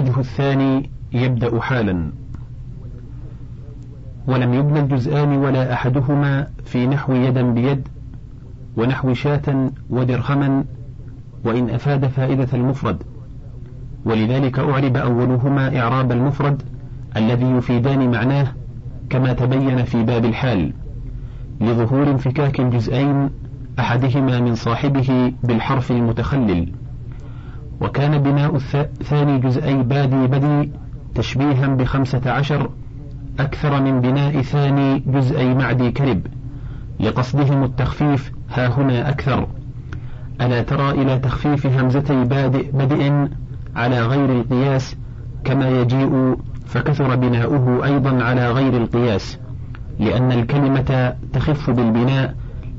والوجه 0.00 0.20
الثاني 0.20 0.90
يبدأ 1.12 1.60
حالا. 1.60 2.10
ولم 4.26 4.54
يبنى 4.54 4.80
الجزآن 4.80 5.36
ولا 5.36 5.72
أحدهما 5.72 6.46
في 6.64 6.86
نحو 6.86 7.12
يدا 7.12 7.42
بيد 7.42 7.88
ونحو 8.76 9.14
شاة 9.14 9.70
ودرهما 9.90 10.64
وإن 11.44 11.70
أفاد 11.70 12.06
فائدة 12.06 12.48
المفرد. 12.54 13.02
ولذلك 14.04 14.58
أعرب 14.58 14.96
أولهما 14.96 15.80
إعراب 15.80 16.12
المفرد 16.12 16.62
الذي 17.16 17.46
يفيدان 17.46 18.10
معناه 18.10 18.46
كما 19.10 19.32
تبين 19.32 19.84
في 19.84 20.02
باب 20.02 20.24
الحال. 20.24 20.72
لظهور 21.60 22.10
انفكاك 22.10 22.60
الجزئين 22.60 23.30
أحدهما 23.78 24.40
من 24.40 24.54
صاحبه 24.54 25.32
بالحرف 25.44 25.90
المتخلل. 25.90 26.72
وكان 27.80 28.22
بناء 28.22 28.58
ثاني 29.02 29.38
جزئي 29.38 29.82
بادي 29.82 30.26
بدي 30.26 30.70
تشبيها 31.14 31.66
بخمسة 31.66 32.30
عشر 32.30 32.70
أكثر 33.40 33.82
من 33.82 34.00
بناء 34.00 34.42
ثاني 34.42 34.98
جزئي 35.06 35.54
معدي 35.54 35.90
كرب 35.90 36.26
لقصدهم 37.00 37.64
التخفيف 37.64 38.32
ها 38.50 38.66
هنا 38.68 39.08
أكثر. 39.08 39.46
ألا 40.40 40.62
ترى 40.62 40.90
إلى 40.90 41.18
تخفيف 41.18 41.66
همزتي 41.66 42.24
بادئ 42.24 42.70
بدء 42.72 43.28
على 43.76 44.00
غير 44.06 44.32
القياس 44.40 44.96
كما 45.44 45.68
يجيء 45.68 46.36
فكثر 46.66 47.16
بناؤه 47.16 47.84
أيضا 47.84 48.22
على 48.22 48.50
غير 48.50 48.76
القياس 48.76 49.38
لأن 49.98 50.32
الكلمة 50.32 51.14
تخف 51.32 51.70
بالبناء 51.70 52.34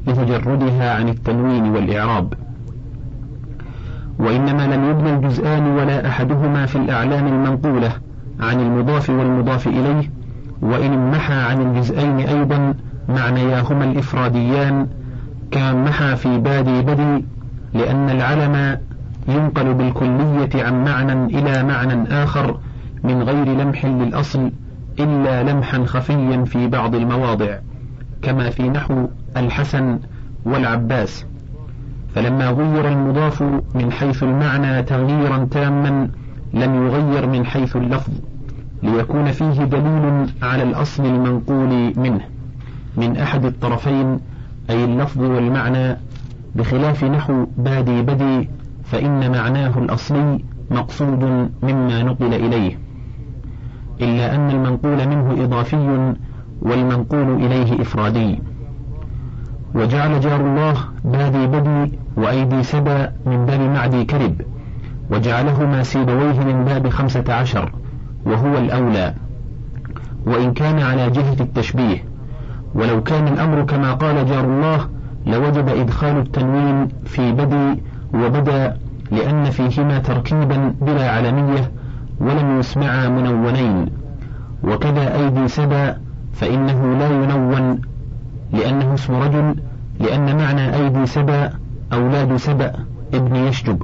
لتجردها 0.07 0.93
عن 0.95 1.09
التنوين 1.09 1.63
والإعراب. 1.63 2.34
وإنما 4.20 4.60
الجزآن 5.31 5.67
ولا 5.67 6.08
أحدهما 6.08 6.66
في 6.66 6.76
الأعلام 6.76 7.27
المنقولة 7.27 7.91
عن 8.40 8.59
المضاف 8.59 9.09
والمضاف 9.09 9.67
إليه 9.67 10.12
وإن 10.62 11.12
محى 11.12 11.34
عن 11.34 11.62
الجزئين 11.62 12.20
أيضا 12.20 12.74
معنياهما 13.10 13.84
الإفراديان 13.84 14.87
كما 15.52 15.74
محى 15.74 16.15
في 16.15 16.37
بادي 16.37 16.82
بدي 16.82 17.26
لأن 17.74 18.09
العلم 18.09 18.77
ينقل 19.27 19.74
بالكلية 19.74 20.63
عن 20.65 20.84
معنى 20.84 21.26
إلى 21.40 21.63
معنى 21.63 22.24
آخر 22.24 22.59
من 23.04 23.24
غير 23.24 23.46
لمح 23.46 23.85
للأصل 23.85 24.52
إلا 24.99 25.43
لمحا 25.43 25.85
خفيا 25.85 26.43
في 26.46 26.68
بعض 26.68 26.96
المواضع 26.96 27.57
كما 28.21 28.49
في 28.49 28.70
نحو 28.70 29.07
الحسن 29.37 29.99
والعباس. 30.46 31.26
فلما 32.15 32.49
غير 32.49 32.87
المضاف 32.87 33.41
من 33.76 33.91
حيث 33.91 34.23
المعنى 34.23 34.84
تغييرا 34.84 35.48
تاما 35.51 36.09
لم 36.53 36.85
يغير 36.85 37.27
من 37.27 37.45
حيث 37.45 37.76
اللفظ 37.76 38.13
ليكون 38.84 39.31
فيه 39.31 39.63
دليل 39.63 40.29
على 40.41 40.63
الأصل 40.63 41.05
المنقول 41.05 41.93
منه 41.98 42.21
من 42.98 43.18
أحد 43.18 43.45
الطرفين 43.45 44.20
أي 44.70 44.85
اللفظ 44.85 45.21
والمعنى 45.21 45.98
بخلاف 46.55 47.03
نحو 47.03 47.45
بادي 47.57 48.01
بدي 48.01 48.49
فإن 48.84 49.31
معناه 49.31 49.77
الأصلي 49.77 50.40
مقصود 50.71 51.49
مما 51.63 52.03
نقل 52.03 52.34
إليه. 52.34 52.79
إلا 54.01 54.35
أن 54.35 54.49
المنقول 54.49 55.07
منه 55.07 55.43
إضافي 55.43 56.13
والمنقول 56.62 57.46
إليه 57.46 57.81
إفرادي. 57.81 58.40
وجعل 59.76 60.20
جار 60.20 60.41
الله 60.41 60.76
بادي 61.05 61.48
بدي 61.48 62.00
وأيدي 62.18 62.64
سبا 62.64 63.12
من 63.26 63.46
باب 63.46 63.60
معدي 63.60 64.06
كرب 64.06 64.41
وجعلهما 65.12 65.84
سيبويه 65.84 66.40
من 66.40 66.66
باب 66.66 66.90
خمسة 66.90 67.24
عشر 67.34 67.72
وهو 68.25 68.58
الأولى. 68.58 69.14
وإن 70.25 70.53
كان 70.53 70.80
على 70.80 71.09
جهة 71.09 71.36
التشبيه 71.40 72.03
ولو 72.75 73.03
كان 73.03 73.28
الأمر 73.28 73.62
كما 73.62 73.94
قال 73.94 74.25
جار 74.25 74.44
الله 74.44 74.88
لوجب 75.26 75.70
إدخال 75.70 76.18
التنوين 76.18 76.88
في 77.06 77.31
بدي 77.31 77.81
وبدا 78.14 78.78
لأن 79.12 79.44
فيهما 79.44 80.00
تركيبا 80.00 80.74
بلا 80.81 81.12
علمية 81.12 81.72
ولم 82.20 82.60
يسمعا 82.60 83.08
منونين. 83.10 83.86
وكذا 84.64 85.16
أيدي 85.16 85.48
سبا 85.48 85.98
فإنه 86.34 86.98
لا 87.00 87.10
ينون 87.10 87.81
لأنه 88.53 88.94
اسم 88.94 89.13
رجل 89.13 89.56
لأن 90.00 90.38
معنى 90.38 90.75
أيدي 90.75 91.06
سبأ 91.06 91.53
أولاد 91.94 92.35
سبأ 92.35 92.73
ابن 93.13 93.35
يشجب. 93.35 93.84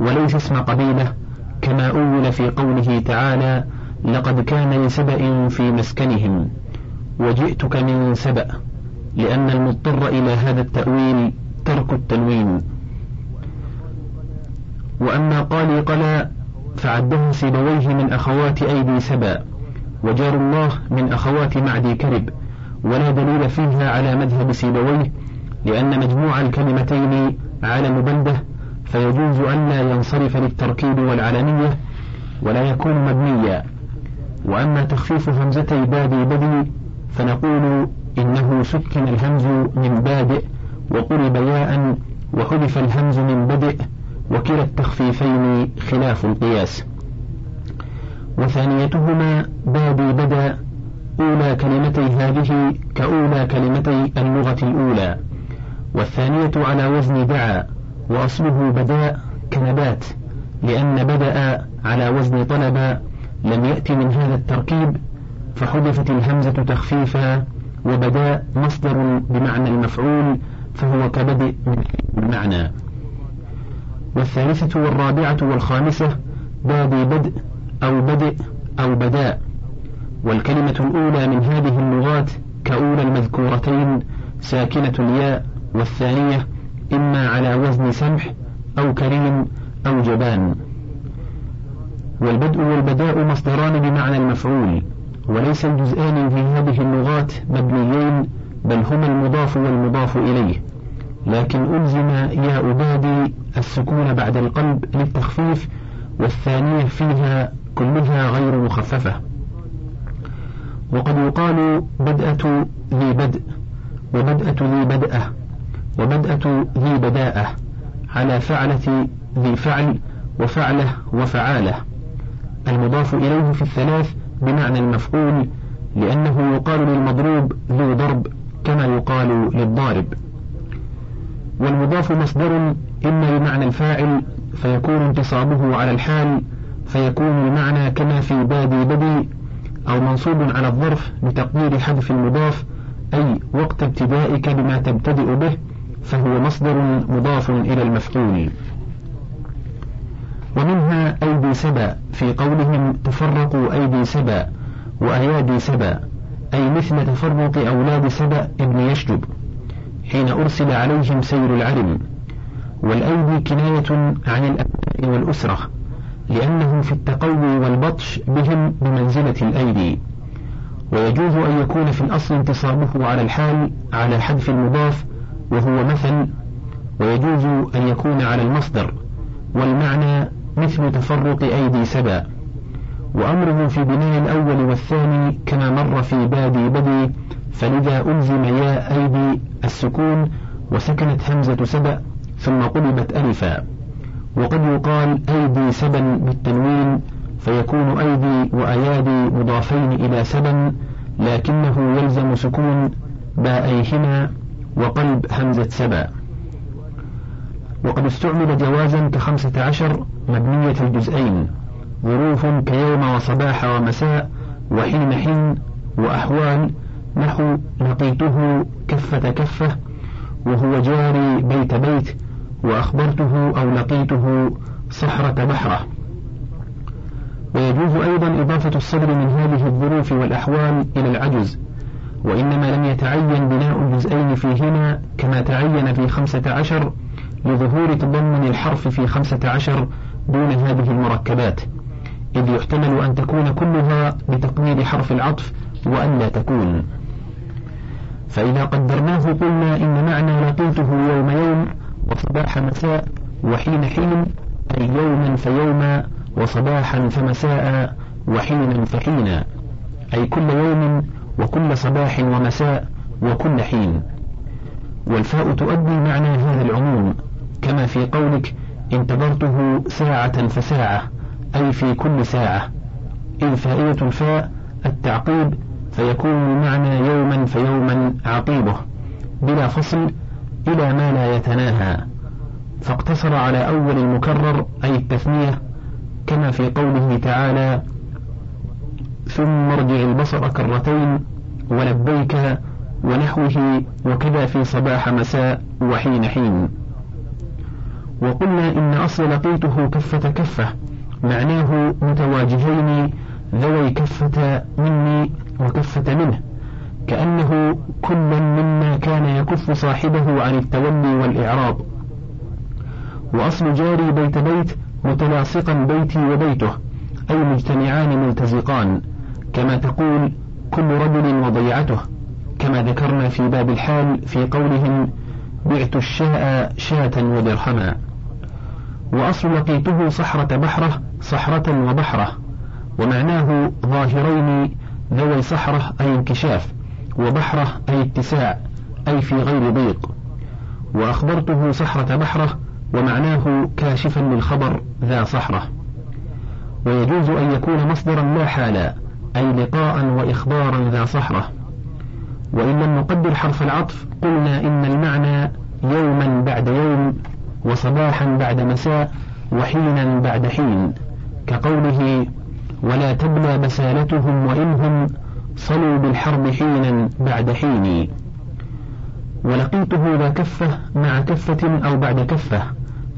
وليس 0.00 0.34
اسم 0.34 0.56
قبيلة 0.56 1.14
كما 1.62 1.86
أول 1.86 2.32
في 2.32 2.50
قوله 2.50 3.00
تعالى 3.00 3.64
لقد 4.04 4.40
كان 4.40 4.86
لسبأ 4.86 5.48
في 5.48 5.72
مسكنهم 5.72 6.50
وجئتك 7.18 7.76
من 7.76 8.14
سبأ 8.14 8.46
لأن 9.16 9.50
المضطر 9.50 10.08
إلى 10.08 10.30
هذا 10.30 10.60
التأويل 10.60 11.32
ترك 11.64 11.92
التنوين 11.92 12.62
وأما 15.00 15.42
قال 15.42 15.84
قلا 15.84 16.28
فعده 16.76 17.32
سيبويه 17.32 17.88
من 17.88 18.12
أخوات 18.12 18.62
أيدي 18.62 19.00
سبأ 19.00 19.44
وجار 20.02 20.34
الله 20.34 20.68
من 20.90 21.12
أخوات 21.12 21.56
معدي 21.56 21.94
كرب. 21.94 22.30
ولا 22.84 23.10
دليل 23.10 23.48
فيها 23.50 23.90
على 23.90 24.16
مذهب 24.16 24.52
سيبويه 24.52 25.12
لأن 25.64 25.98
مجموع 25.98 26.40
الكلمتين 26.40 27.38
علم 27.62 28.00
بلدة 28.00 28.42
فيجوز 28.84 29.40
ألا 29.40 29.80
ينصرف 29.80 30.36
للتركيب 30.36 30.98
والعلمية 30.98 31.76
ولا 32.42 32.62
يكون 32.62 33.04
مبنيا. 33.04 33.62
وأما 34.44 34.84
تخفيف 34.84 35.28
همزتي 35.28 35.84
بادي 35.84 36.24
بدي 36.24 36.70
فنقول 37.10 37.88
إنه 38.18 38.62
سكن 38.62 39.08
الهمز 39.08 39.44
من 39.76 40.00
بادئ 40.04 40.44
وقلب 40.90 41.36
ياء 41.36 41.96
وحذف 42.32 42.78
الهمز 42.78 43.18
من 43.18 43.46
بدء 43.46 43.76
وكلا 44.30 44.62
التخفيفين 44.62 45.70
خلاف 45.90 46.24
القياس. 46.24 46.84
وثانيتهما 48.38 49.46
بادي 49.66 50.12
بدا 50.12 50.58
أولى 51.20 51.56
كلمتي 51.56 52.00
هذه 52.00 52.74
كأولى 52.94 53.46
كلمتي 53.46 54.12
اللغة 54.16 54.56
الأولى 54.62 55.16
والثانية 55.94 56.50
على 56.56 56.86
وزن 56.86 57.26
دعا 57.26 57.66
وأصله 58.08 58.70
بداء 58.70 59.20
كنبات 59.52 60.04
لأن 60.62 61.04
بدأ 61.04 61.66
على 61.84 62.08
وزن 62.08 62.44
طلب 62.44 62.98
لم 63.44 63.64
يأت 63.64 63.92
من 63.92 64.12
هذا 64.12 64.34
التركيب 64.34 64.96
فحذفت 65.56 66.10
الهمزة 66.10 66.50
تخفيفا 66.50 67.44
وبداء 67.84 68.44
مصدر 68.56 69.18
بمعنى 69.30 69.68
المفعول 69.68 70.38
فهو 70.74 71.10
كبدء 71.10 71.54
من 71.66 71.84
المعنى. 72.18 72.72
والثالثة 74.16 74.80
والرابعة 74.80 75.36
والخامسة 75.42 76.16
بادي 76.64 77.04
بدء 77.04 77.32
أو 77.82 78.00
بدء 78.00 78.36
أو 78.80 78.94
بداء. 78.94 79.40
والكلمة 80.24 80.74
الأولى 80.80 81.26
من 81.26 81.44
هذه 81.44 81.78
اللغات 81.78 82.30
كأولى 82.64 83.02
المذكورتين 83.02 83.98
ساكنة 84.40 84.92
الياء 84.98 85.46
والثانية 85.74 86.46
إما 86.92 87.28
على 87.28 87.54
وزن 87.54 87.92
سمح 87.92 88.32
أو 88.78 88.94
كريم 88.94 89.44
أو 89.86 90.00
جبان. 90.02 90.54
والبدء 92.20 92.60
والبداء 92.60 93.24
مصدران 93.24 93.80
بمعنى 93.80 94.16
المفعول 94.16 94.82
وليس 95.28 95.64
الجزءان 95.64 96.30
في 96.30 96.40
هذه 96.40 96.80
اللغات 96.80 97.32
مبنيين 97.50 98.26
بل 98.64 98.82
هما 98.90 99.06
المضاف 99.06 99.56
والمضاف 99.56 100.16
إليه. 100.16 100.62
لكن 101.26 101.74
ألزم 101.74 102.08
ياء 102.44 102.72
بادي 102.72 103.34
السكون 103.56 104.14
بعد 104.14 104.36
القلب 104.36 104.84
للتخفيف 104.94 105.68
والثانية 106.20 106.84
فيها 106.84 107.52
كلها 107.74 108.30
غير 108.30 108.60
مخففة. 108.60 109.29
وقد 110.92 111.18
يقال 111.18 111.82
بدأة 112.00 112.66
ذي 112.94 113.12
بدء 113.12 113.42
وبدأة 114.14 114.54
ذي 114.62 114.84
بدأة 114.84 115.22
وبدأة 115.98 116.64
ذي 116.78 116.98
بداءة 116.98 117.46
على 118.14 118.40
فعلة 118.40 119.08
ذي 119.38 119.56
فعل 119.56 119.98
وفعلة 120.40 120.86
وفعالة. 121.12 121.74
المضاف 122.68 123.14
إليه 123.14 123.52
في 123.52 123.62
الثلاث 123.62 124.10
بمعنى 124.42 124.78
المفعول 124.78 125.48
لأنه 125.96 126.54
يقال 126.54 126.80
للمضروب 126.80 127.52
ذو 127.70 127.94
ضرب 127.94 128.26
كما 128.64 128.84
يقال 128.84 129.50
للضارب. 129.54 130.04
والمضاف 131.60 132.12
مصدر 132.12 132.74
إما 133.06 133.38
بمعنى 133.38 133.64
الفاعل 133.64 134.22
فيكون 134.54 134.94
انتصابه 134.94 135.76
على 135.76 135.90
الحال 135.90 136.42
فيكون 136.86 137.26
المعنى 137.26 137.90
كما 137.90 138.20
في 138.20 138.44
بادي 138.44 138.84
بدي 138.84 139.28
أو 139.88 140.00
منصوب 140.00 140.42
على 140.42 140.68
الظرف 140.68 141.12
بتقدير 141.22 141.78
حذف 141.78 142.10
المضاف 142.10 142.64
أي 143.14 143.40
وقت 143.52 143.82
ابتدائك 143.82 144.48
بما 144.48 144.78
تبتدئ 144.78 145.34
به 145.34 145.56
فهو 146.02 146.40
مصدر 146.40 147.02
مضاف 147.08 147.50
إلى 147.50 147.82
المفعول. 147.82 148.50
ومنها 150.56 151.16
أيدي 151.22 151.54
سبأ 151.54 151.96
في 152.12 152.32
قولهم 152.32 152.92
تفرقوا 152.92 153.72
أيدي 153.72 154.04
سبأ 154.04 154.46
وأيادي 155.00 155.58
سبأ 155.60 156.00
أي 156.54 156.70
مثل 156.70 157.06
تفرق 157.06 157.68
أولاد 157.68 158.08
سبأ 158.08 158.48
ابن 158.60 158.78
يشجب 158.78 159.24
حين 160.10 160.28
أرسل 160.28 160.70
عليهم 160.70 161.22
سير 161.22 161.54
العرم 161.54 161.98
والأيدي 162.82 163.40
كناية 163.40 164.14
عن 164.26 164.44
الأبناء 164.44 165.10
والأسرة. 165.12 165.58
لأنه 166.30 166.80
في 166.82 166.92
التقوي 166.92 167.58
والبطش 167.58 168.20
بهم 168.28 168.74
بمنزلة 168.80 169.34
الأيدي. 169.42 169.98
ويجوز 170.92 171.34
أن 171.34 171.60
يكون 171.60 171.90
في 171.90 172.00
الأصل 172.00 172.34
انتصابه 172.34 173.06
على 173.06 173.22
الحال 173.22 173.70
على 173.92 174.20
حذف 174.20 174.50
المضاف 174.50 175.04
وهو 175.50 175.84
مثل 175.84 176.26
ويجوز 177.00 177.44
أن 177.74 177.88
يكون 177.88 178.22
على 178.22 178.42
المصدر 178.42 178.94
والمعنى 179.54 180.30
مثل 180.56 180.92
تفرق 180.92 181.42
أيدي 181.42 181.84
سبا. 181.84 182.26
وأمره 183.14 183.66
في 183.66 183.84
بناء 183.84 184.22
الأول 184.22 184.64
والثاني 184.64 185.38
كما 185.46 185.70
مر 185.70 186.02
في 186.02 186.26
بادي 186.26 186.68
بدي 186.68 187.12
فلذا 187.52 188.00
ألزم 188.00 188.44
يا 188.44 188.96
أيدي 188.96 189.40
السكون 189.64 190.30
وسكنت 190.72 191.30
همزة 191.30 191.64
سبأ 191.64 192.02
ثم 192.38 192.62
قلبت 192.62 193.16
ألفا. 193.16 193.79
وقد 194.36 194.60
يقال 194.64 195.20
أيدي 195.28 195.72
سبا 195.72 196.00
بالتنوين 196.00 197.00
فيكون 197.38 197.98
أيدي 197.98 198.50
وأيادي 198.56 199.24
مضافين 199.36 199.92
إلى 199.92 200.24
سبا 200.24 200.72
لكنه 201.18 201.96
يلزم 202.02 202.34
سكون 202.34 202.90
باءيهما 203.36 204.30
وقلب 204.76 205.26
همزة 205.32 205.68
سبا. 205.68 206.06
وقد 207.84 208.06
استعمل 208.06 208.58
جوازا 208.58 209.08
كخمسة 209.08 209.62
عشر 209.64 210.06
مبنية 210.28 210.74
الجزئين 210.80 211.46
ظروف 212.06 212.46
كيوم 212.46 213.14
وصباح 213.14 213.64
ومساء 213.64 214.30
وحين 214.70 215.12
حين 215.12 215.54
وأحوال 215.98 216.70
نحو 217.16 217.56
لقيته 217.80 218.64
كفة 218.88 219.30
كفة 219.30 219.76
وهو 220.46 220.80
جاري 220.82 221.42
بيت 221.42 221.74
بيت 221.74 222.16
وأخبرته 222.62 223.60
أو 223.60 223.70
لقيته 223.70 224.50
صحرة 224.90 225.44
بحرة. 225.44 225.86
ويجوز 227.54 227.96
أيضا 227.96 228.42
إضافة 228.42 228.76
الصدر 228.76 229.14
من 229.14 229.28
هذه 229.28 229.66
الظروف 229.66 230.12
والأحوال 230.12 230.86
إلى 230.96 231.10
العجز 231.10 231.58
وإنما 232.24 232.76
لم 232.76 232.84
يتعين 232.84 233.48
بناء 233.48 233.78
الجزئين 233.78 234.34
فيهما 234.34 235.02
كما 235.18 235.40
تعين 235.40 235.94
في 235.94 236.08
خمسة 236.08 236.42
عشر 236.46 236.92
لظهور 237.44 237.94
تضمن 237.94 238.46
الحرف 238.46 238.88
في 238.88 239.06
خمسة 239.06 239.40
عشر 239.44 239.88
دون 240.28 240.50
هذه 240.50 240.90
المركبات 240.90 241.60
إذ 242.36 242.48
يحتمل 242.48 243.00
أن 243.00 243.14
تكون 243.14 243.52
كلها 243.52 244.16
بتقدير 244.28 244.84
حرف 244.84 245.12
العطف 245.12 245.52
وأن 245.86 246.18
لا 246.18 246.28
تكون. 246.28 246.82
فإذا 248.28 248.64
قدرناه 248.64 249.18
قلنا 249.18 249.76
إن 249.76 250.04
معنى 250.04 250.40
لقيته 250.40 250.92
يوم 250.92 251.30
يوم 251.30 251.66
وصباح 252.10 252.58
مساء 252.58 253.04
وحين 253.44 253.84
حين 253.84 254.24
أي 254.78 254.86
يوما 254.88 255.36
فيوما 255.36 256.06
وصباحا 256.36 257.08
فمساء 257.08 257.96
وحينا 258.28 258.84
فحينا 258.84 259.44
أي 260.14 260.26
كل 260.26 260.50
يوم 260.50 261.02
وكل 261.38 261.76
صباح 261.76 262.18
ومساء 262.20 262.86
وكل 263.22 263.62
حين. 263.62 264.02
والفاء 265.06 265.52
تؤدي 265.52 265.96
معنى 265.96 266.28
هذا 266.28 266.62
العموم 266.62 267.14
كما 267.62 267.86
في 267.86 268.06
قولك 268.06 268.54
انتظرته 268.92 269.84
ساعة 269.88 270.48
فساعة 270.48 271.02
أي 271.56 271.72
في 271.72 271.94
كل 271.94 272.26
ساعة. 272.26 272.68
إذ 273.42 273.56
فائدة 273.56 274.06
الفاء 274.06 274.50
التعقيب 274.86 275.54
فيكون 275.92 276.60
معنى 276.60 276.98
يوما 277.08 277.44
فيوما 277.46 278.14
عقيبه. 278.26 278.74
بلا 279.42 279.66
فصل 279.66 280.10
إلى 280.68 280.92
ما 280.94 281.12
لا 281.12 281.36
يتناهى 281.36 281.96
فاقتصر 282.80 283.34
على 283.34 283.68
أول 283.68 283.98
المكرر 283.98 284.66
أي 284.84 284.96
التثنية 284.96 285.58
كما 286.26 286.50
في 286.50 286.70
قوله 286.70 287.18
تعالى 287.22 287.82
ثم 289.26 289.70
ارجع 289.70 289.94
البصر 289.94 290.48
كرتين 290.48 291.20
ولبيك 291.70 292.58
ونحوه 293.04 293.82
وكذا 294.06 294.46
في 294.46 294.64
صباح 294.64 295.08
مساء 295.08 295.62
وحين 295.82 296.24
حين 296.24 296.68
وقلنا 298.22 298.68
إن 298.72 298.94
أصل 298.94 299.30
لقيته 299.30 299.86
كفة 299.88 300.30
كفة 300.30 300.68
معناه 301.24 301.94
متواجهين 302.02 303.10
ذوي 303.54 303.90
كفة 303.90 304.62
مني 304.78 305.32
وكفة 305.60 306.14
منه 306.14 306.40
كأنه 307.06 307.78
كل 308.02 308.14
كان 308.30 308.56
يكف 309.36 309.70
صاحبه 309.70 310.42
عن 310.42 310.58
التولي 310.58 311.14
والإعراض. 311.14 311.80
وأصل 313.34 313.74
جاري 313.74 314.12
بيت 314.12 314.38
بيت 314.38 314.76
متلاصقا 315.04 315.72
بيتي 315.72 316.26
وبيته 316.26 316.70
أي 317.30 317.36
مجتمعان 317.36 318.26
ملتزقان 318.26 319.02
كما 319.52 319.76
تقول 319.76 320.32
كل 320.70 320.84
رجل 320.84 321.34
وضيعته 321.34 321.98
كما 322.58 322.82
ذكرنا 322.82 323.28
في 323.28 323.48
باب 323.48 323.70
الحال 323.70 324.28
في 324.28 324.46
قولهم 324.46 325.10
بعت 325.66 325.96
الشاء 325.96 326.72
شاة 326.76 327.10
ودرهما. 327.16 327.96
وأصل 329.12 329.54
لقيته 329.54 330.08
صحرة 330.08 330.56
بحرة 330.56 331.02
صحرة 331.20 331.90
وبحرة 331.90 332.32
ومعناه 332.98 333.72
ظاهرين 333.86 334.76
ذوي 335.14 335.42
صحرة 335.42 335.94
أي 336.00 336.14
انكشاف 336.14 336.72
وبحرة 337.18 337.80
أي 337.88 338.00
اتساع. 338.00 338.69
أي 339.10 339.22
في 339.22 339.34
غير 339.34 339.70
ضيق. 339.70 340.10
وأخبرته 340.94 341.72
صحرة 341.72 342.16
بحرة 342.16 342.58
ومعناه 342.94 343.68
كاشفا 343.76 344.20
للخبر 344.20 344.80
ذا 345.04 345.24
صحرة. 345.24 345.62
ويجوز 346.86 347.30
أن 347.30 347.50
يكون 347.50 347.88
مصدرا 347.88 348.22
لا 348.22 348.46
حالا 348.46 348.94
أي 349.36 349.52
لقاء 349.52 350.04
وإخبارا 350.04 350.90
ذا 350.90 351.04
صحرة. 351.04 351.48
وإن 352.52 352.80
لم 352.80 352.98
نقدر 352.98 353.34
حرف 353.34 353.62
العطف 353.62 354.06
قلنا 354.22 354.60
إن 354.60 354.84
المعنى 354.84 355.52
يوما 355.84 356.40
بعد 356.40 356.68
يوم 356.68 357.14
وصباحا 357.64 358.36
بعد 358.36 358.60
مساء 358.60 359.12
وحينا 359.52 360.20
بعد 360.20 360.46
حين. 360.46 360.92
كقوله 361.46 362.26
ولا 362.82 363.12
تبلى 363.12 363.58
بسالتهم 363.58 364.46
وإنهم 364.46 365.06
صلوا 365.56 365.98
بالحرب 365.98 366.50
حينا 366.50 367.08
بعد 367.20 367.50
حين 367.52 368.08
ولقيته 369.44 370.16
ذا 370.16 370.28
كفة 370.28 370.78
مع 370.94 371.20
كفة 371.20 371.88
أو 371.88 371.96
بعد 371.96 372.20
كفة 372.20 372.62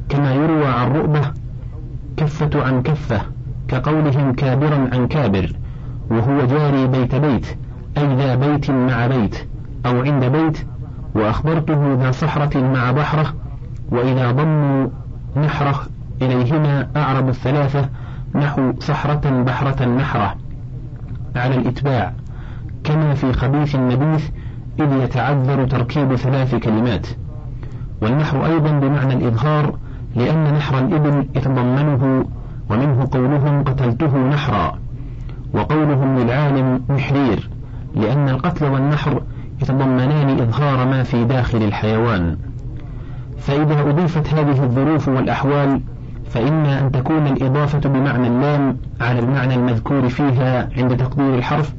كما 0.08 0.34
يروى 0.34 0.66
عن 0.66 0.92
رؤبة 0.92 1.20
كفة 2.16 2.64
عن 2.64 2.82
كفة 2.82 3.20
كقولهم 3.68 4.32
كابرا 4.32 4.88
عن 4.92 5.08
كابر 5.08 5.52
وهو 6.10 6.46
جاري 6.46 6.86
بيت 6.86 7.14
بيت 7.14 7.46
أي 7.98 8.16
ذا 8.16 8.34
بيت 8.34 8.70
مع 8.70 9.06
بيت 9.06 9.48
أو 9.86 10.02
عند 10.02 10.24
بيت 10.24 10.66
وأخبرته 11.14 11.94
ذا 11.94 12.10
صحرة 12.10 12.58
مع 12.60 12.90
بحرة 12.90 13.34
وإذا 13.90 14.30
ضموا 14.30 14.88
نحرة 15.36 15.86
إليهما 16.22 16.88
أعرب 16.96 17.28
الثلاثة 17.28 17.88
نحو 18.34 18.72
صحرة 18.80 19.42
بحرة 19.42 19.84
نحرة. 19.84 20.36
على 21.36 21.54
الإتباع 21.54 22.12
كما 22.84 23.14
في 23.14 23.32
خبيث 23.32 23.74
النبيث 23.74 24.28
إذ 24.80 25.04
يتعذر 25.04 25.66
تركيب 25.66 26.16
ثلاث 26.16 26.54
كلمات. 26.54 27.06
والنحر 28.02 28.46
أيضا 28.46 28.70
بمعنى 28.70 29.14
الإظهار 29.14 29.74
لأن 30.16 30.54
نحر 30.54 30.78
الإبل 30.78 31.28
يتضمنه 31.34 32.24
ومنه 32.70 33.08
قولهم 33.12 33.64
قتلته 33.64 34.18
نحرا 34.18 34.78
وقولهم 35.54 36.18
للعالم 36.18 36.82
محرير 36.88 37.50
لأن 37.94 38.28
القتل 38.28 38.64
والنحر 38.64 39.22
يتضمنان 39.62 40.40
إظهار 40.40 40.88
ما 40.88 41.02
في 41.02 41.24
داخل 41.24 41.62
الحيوان. 41.62 42.36
فإذا 43.38 43.80
أضيفت 43.80 44.34
هذه 44.34 44.62
الظروف 44.62 45.08
والأحوال 45.08 45.80
فإما 46.30 46.80
أن 46.80 46.92
تكون 46.92 47.26
الإضافة 47.26 47.88
بمعنى 47.88 48.26
اللام 48.28 48.76
على 49.00 49.18
المعنى 49.18 49.54
المذكور 49.54 50.08
فيها 50.08 50.68
عند 50.76 50.96
تقدير 50.96 51.34
الحرف 51.34 51.74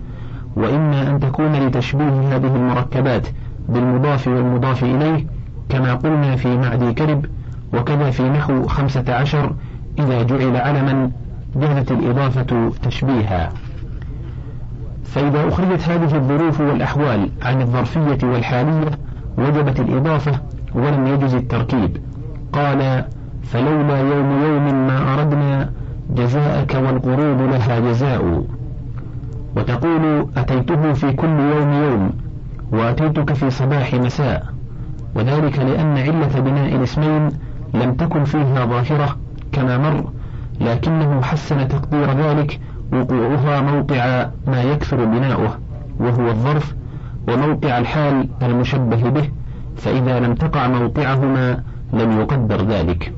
وإما 0.55 1.10
أن 1.10 1.19
تكون 1.19 1.53
لتشبيه 1.53 2.36
هذه 2.36 2.55
المركبات 2.55 3.27
بالمضاف 3.69 4.27
والمضاف 4.27 4.83
إليه 4.83 5.25
كما 5.69 5.93
قلنا 5.93 6.36
في 6.36 6.57
معدي 6.57 6.93
كرب 6.93 7.25
وكذا 7.74 8.12
في 8.12 8.29
نحو 8.29 8.67
خمسة 8.67 9.15
عشر 9.15 9.53
إذا 10.00 10.24
جعل 10.24 10.57
علما 10.57 11.12
جازت 11.55 11.91
الإضافة 11.91 12.72
تشبيها. 12.83 13.50
فإذا 15.03 15.48
أخرجت 15.48 15.89
هذه 15.89 16.15
الظروف 16.15 16.62
والأحوال 16.62 17.29
عن 17.41 17.62
الظرفية 17.62 18.27
والحالية 18.27 18.91
وجبت 19.38 19.79
الإضافة 19.79 20.39
ولم 20.75 21.07
يجز 21.07 21.36
التركيب. 21.36 21.98
قال 22.53 23.05
فلولا 23.43 24.00
يوم 24.00 24.43
يوم 24.43 24.88
ما 24.88 25.13
أردنا 25.13 25.69
جزاءك 26.10 26.75
والقروض 26.75 27.41
لها 27.41 27.79
جزاء. 27.79 28.43
وتقول 29.55 30.27
أتيته 30.38 30.93
في 30.93 31.12
كل 31.12 31.27
يوم 31.39 31.74
يوم 31.74 32.12
وأتيتك 32.72 33.33
في 33.33 33.50
صباح 33.50 33.93
مساء. 33.93 34.45
وذلك 35.15 35.60
لأن 35.60 35.98
علة 35.98 36.39
بناء 36.39 36.75
الاسمين 36.75 37.29
لم 37.74 37.93
تكن 37.93 38.24
فيها 38.24 38.65
ظاهرة 38.65 39.17
كما 39.51 39.77
مر 39.77 40.10
لكنه 40.62 41.22
حسن 41.22 41.67
تقدير 41.67 42.12
ذلك 42.12 42.60
وقوعها 42.93 43.62
موقع 43.62 44.27
ما 44.48 44.63
يكثر 44.63 45.05
بناؤه 45.05 45.57
وهو 46.00 46.27
الظرف 46.27 46.75
وموقع 47.27 47.77
الحال 47.77 48.29
المشبه 48.41 49.10
به 49.10 49.29
فإذا 49.77 50.19
لم 50.19 50.36
تقع 50.36 50.67
موقعهما 50.67 51.63
لم 51.93 52.12
يقدر 52.22 52.65
ذلك. 52.65 53.13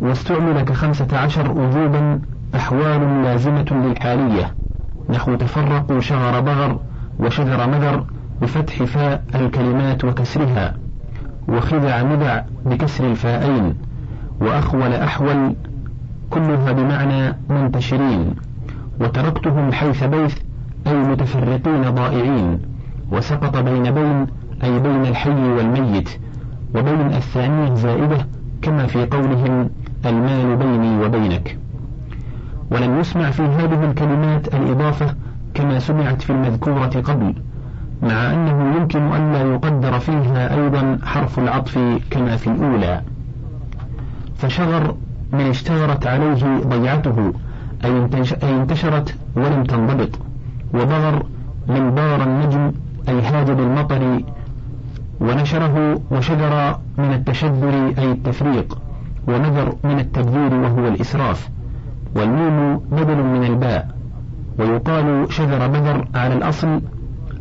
واستعمل 0.00 0.60
كخمسة 0.62 1.18
عشر 1.18 1.50
وجوبا 1.50 2.20
أحوال 2.54 3.22
لازمة 3.22 3.66
للحالية 3.70 4.54
نحو 5.10 5.34
تفرقوا 5.34 6.00
شغر 6.00 6.40
بغر 6.40 6.78
وشذر 7.18 7.66
مذر 7.66 8.04
بفتح 8.42 8.82
فاء 8.82 9.22
الكلمات 9.34 10.04
وكسرها 10.04 10.74
وخذع 11.48 12.02
مذع 12.02 12.44
بكسر 12.66 13.10
الفاءين 13.10 13.74
وأخول 14.40 14.92
أحول 14.92 15.54
كلها 16.30 16.72
بمعنى 16.72 17.36
منتشرين 17.50 18.34
وتركتهم 19.00 19.72
حيث 19.72 20.04
بيث 20.04 20.38
أي 20.86 20.94
متفرقين 20.94 21.90
ضائعين 21.90 22.58
وسقط 23.12 23.56
بين 23.56 23.90
بين 23.90 24.26
أي 24.64 24.78
بين 24.78 25.06
الحي 25.06 25.30
والميت 25.30 26.08
وبين 26.74 27.06
الثانية 27.06 27.74
زائدة 27.74 28.26
كما 28.62 28.86
في 28.86 29.06
قولهم 29.06 29.70
المال 30.06 30.56
بيني 30.56 31.04
وبينك. 31.04 31.58
ولم 32.70 33.00
يسمع 33.00 33.30
في 33.30 33.42
هذه 33.42 33.84
الكلمات 33.90 34.54
الإضافة 34.54 35.14
كما 35.54 35.78
سمعت 35.78 36.22
في 36.22 36.30
المذكورة 36.30 37.02
قبل 37.04 37.34
مع 38.02 38.32
أنه 38.32 38.76
يمكن 38.76 39.02
أن 39.02 39.32
لا 39.32 39.42
يقدر 39.42 39.98
فيها 39.98 40.54
أيضا 40.54 40.98
حرف 41.04 41.38
العطف 41.38 41.78
كما 42.10 42.36
في 42.36 42.46
الأولى. 42.46 43.02
فشغر 44.36 44.94
من 45.32 45.40
اشتهرت 45.40 46.06
عليه 46.06 46.60
ضيعته 46.66 47.32
أي 47.84 48.08
انتشرت 48.42 49.14
ولم 49.36 49.64
تنضبط. 49.64 50.18
وبغر 50.74 51.22
من 51.68 51.90
بار 51.94 52.22
النجم 52.22 52.72
أي 53.08 53.22
هاج 53.22 53.50
بالمطر 53.50 54.22
ونشره 55.20 56.00
وشجر 56.10 56.76
من 56.98 57.12
التشذر 57.12 57.92
أي 57.98 58.12
التفريق 58.12 58.78
ونذر 59.28 59.74
من 59.84 59.98
التبذير 59.98 60.54
وهو 60.54 60.88
الإسراف. 60.88 61.48
والميم 62.16 62.78
بدل 62.78 63.22
من 63.22 63.44
الباء 63.44 63.88
ويقال 64.58 65.32
شذر 65.32 65.66
بذر 65.66 66.08
على 66.14 66.34
الأصل 66.34 66.80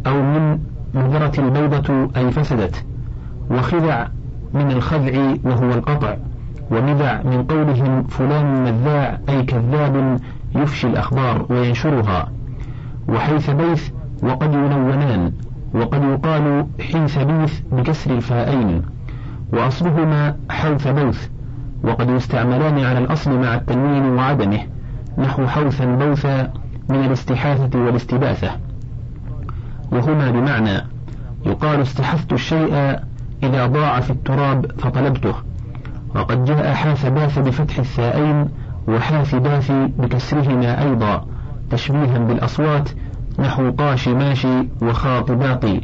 أو 0.07 0.21
من 0.21 0.59
مذرة 0.93 1.31
البيضة 1.39 2.09
أي 2.17 2.31
فسدت 2.31 2.85
وخذع 3.51 4.07
من 4.53 4.71
الخذع 4.71 5.33
وهو 5.43 5.71
القطع 5.71 6.15
ومذع 6.71 7.21
من 7.23 7.43
قولهم 7.43 8.03
فلان 8.03 8.63
مذاع 8.63 9.19
أي 9.29 9.43
كذاب 9.43 10.19
يفشي 10.55 10.87
الأخبار 10.87 11.45
وينشرها 11.49 12.31
وحيث 13.09 13.49
بيث 13.49 13.89
وقد 14.23 14.53
ينونان 14.53 15.31
وقد 15.73 16.03
يقال 16.03 16.65
حيث 16.79 17.17
بيث 17.17 17.59
بكسر 17.71 18.11
الفاءين 18.11 18.81
وأصلهما 19.53 20.35
حوث 20.49 20.87
بوث 20.87 21.29
وقد 21.83 22.09
يستعملان 22.09 22.79
على 22.79 22.99
الأصل 22.99 23.39
مع 23.39 23.55
التنوين 23.55 24.03
وعدمه 24.05 24.59
نحو 25.17 25.47
حوثا 25.47 25.85
بوثا 25.85 26.53
من 26.89 27.05
الاستحاثة 27.05 27.79
والاستباثة. 27.79 28.51
وهما 29.91 30.31
بمعنى 30.31 30.85
يقال 31.45 31.81
استحثت 31.81 32.33
الشيء 32.33 32.99
إذا 33.43 33.65
ضاع 33.65 33.99
في 33.99 34.09
التراب 34.09 34.71
فطلبته. 34.79 35.33
وقد 36.15 36.45
جاء 36.45 36.73
حاث 36.73 37.05
باث 37.05 37.39
بفتح 37.39 37.79
الثائين 37.79 38.49
وحاث 38.87 39.35
باث 39.35 39.71
بكسرهما 39.71 40.83
أيضا 40.83 41.25
تشبيها 41.71 42.17
بالأصوات 42.17 42.89
نحو 43.39 43.71
قاش 43.71 44.07
ماشي 44.07 44.67
وخاط 44.81 45.31
باقي. 45.31 45.81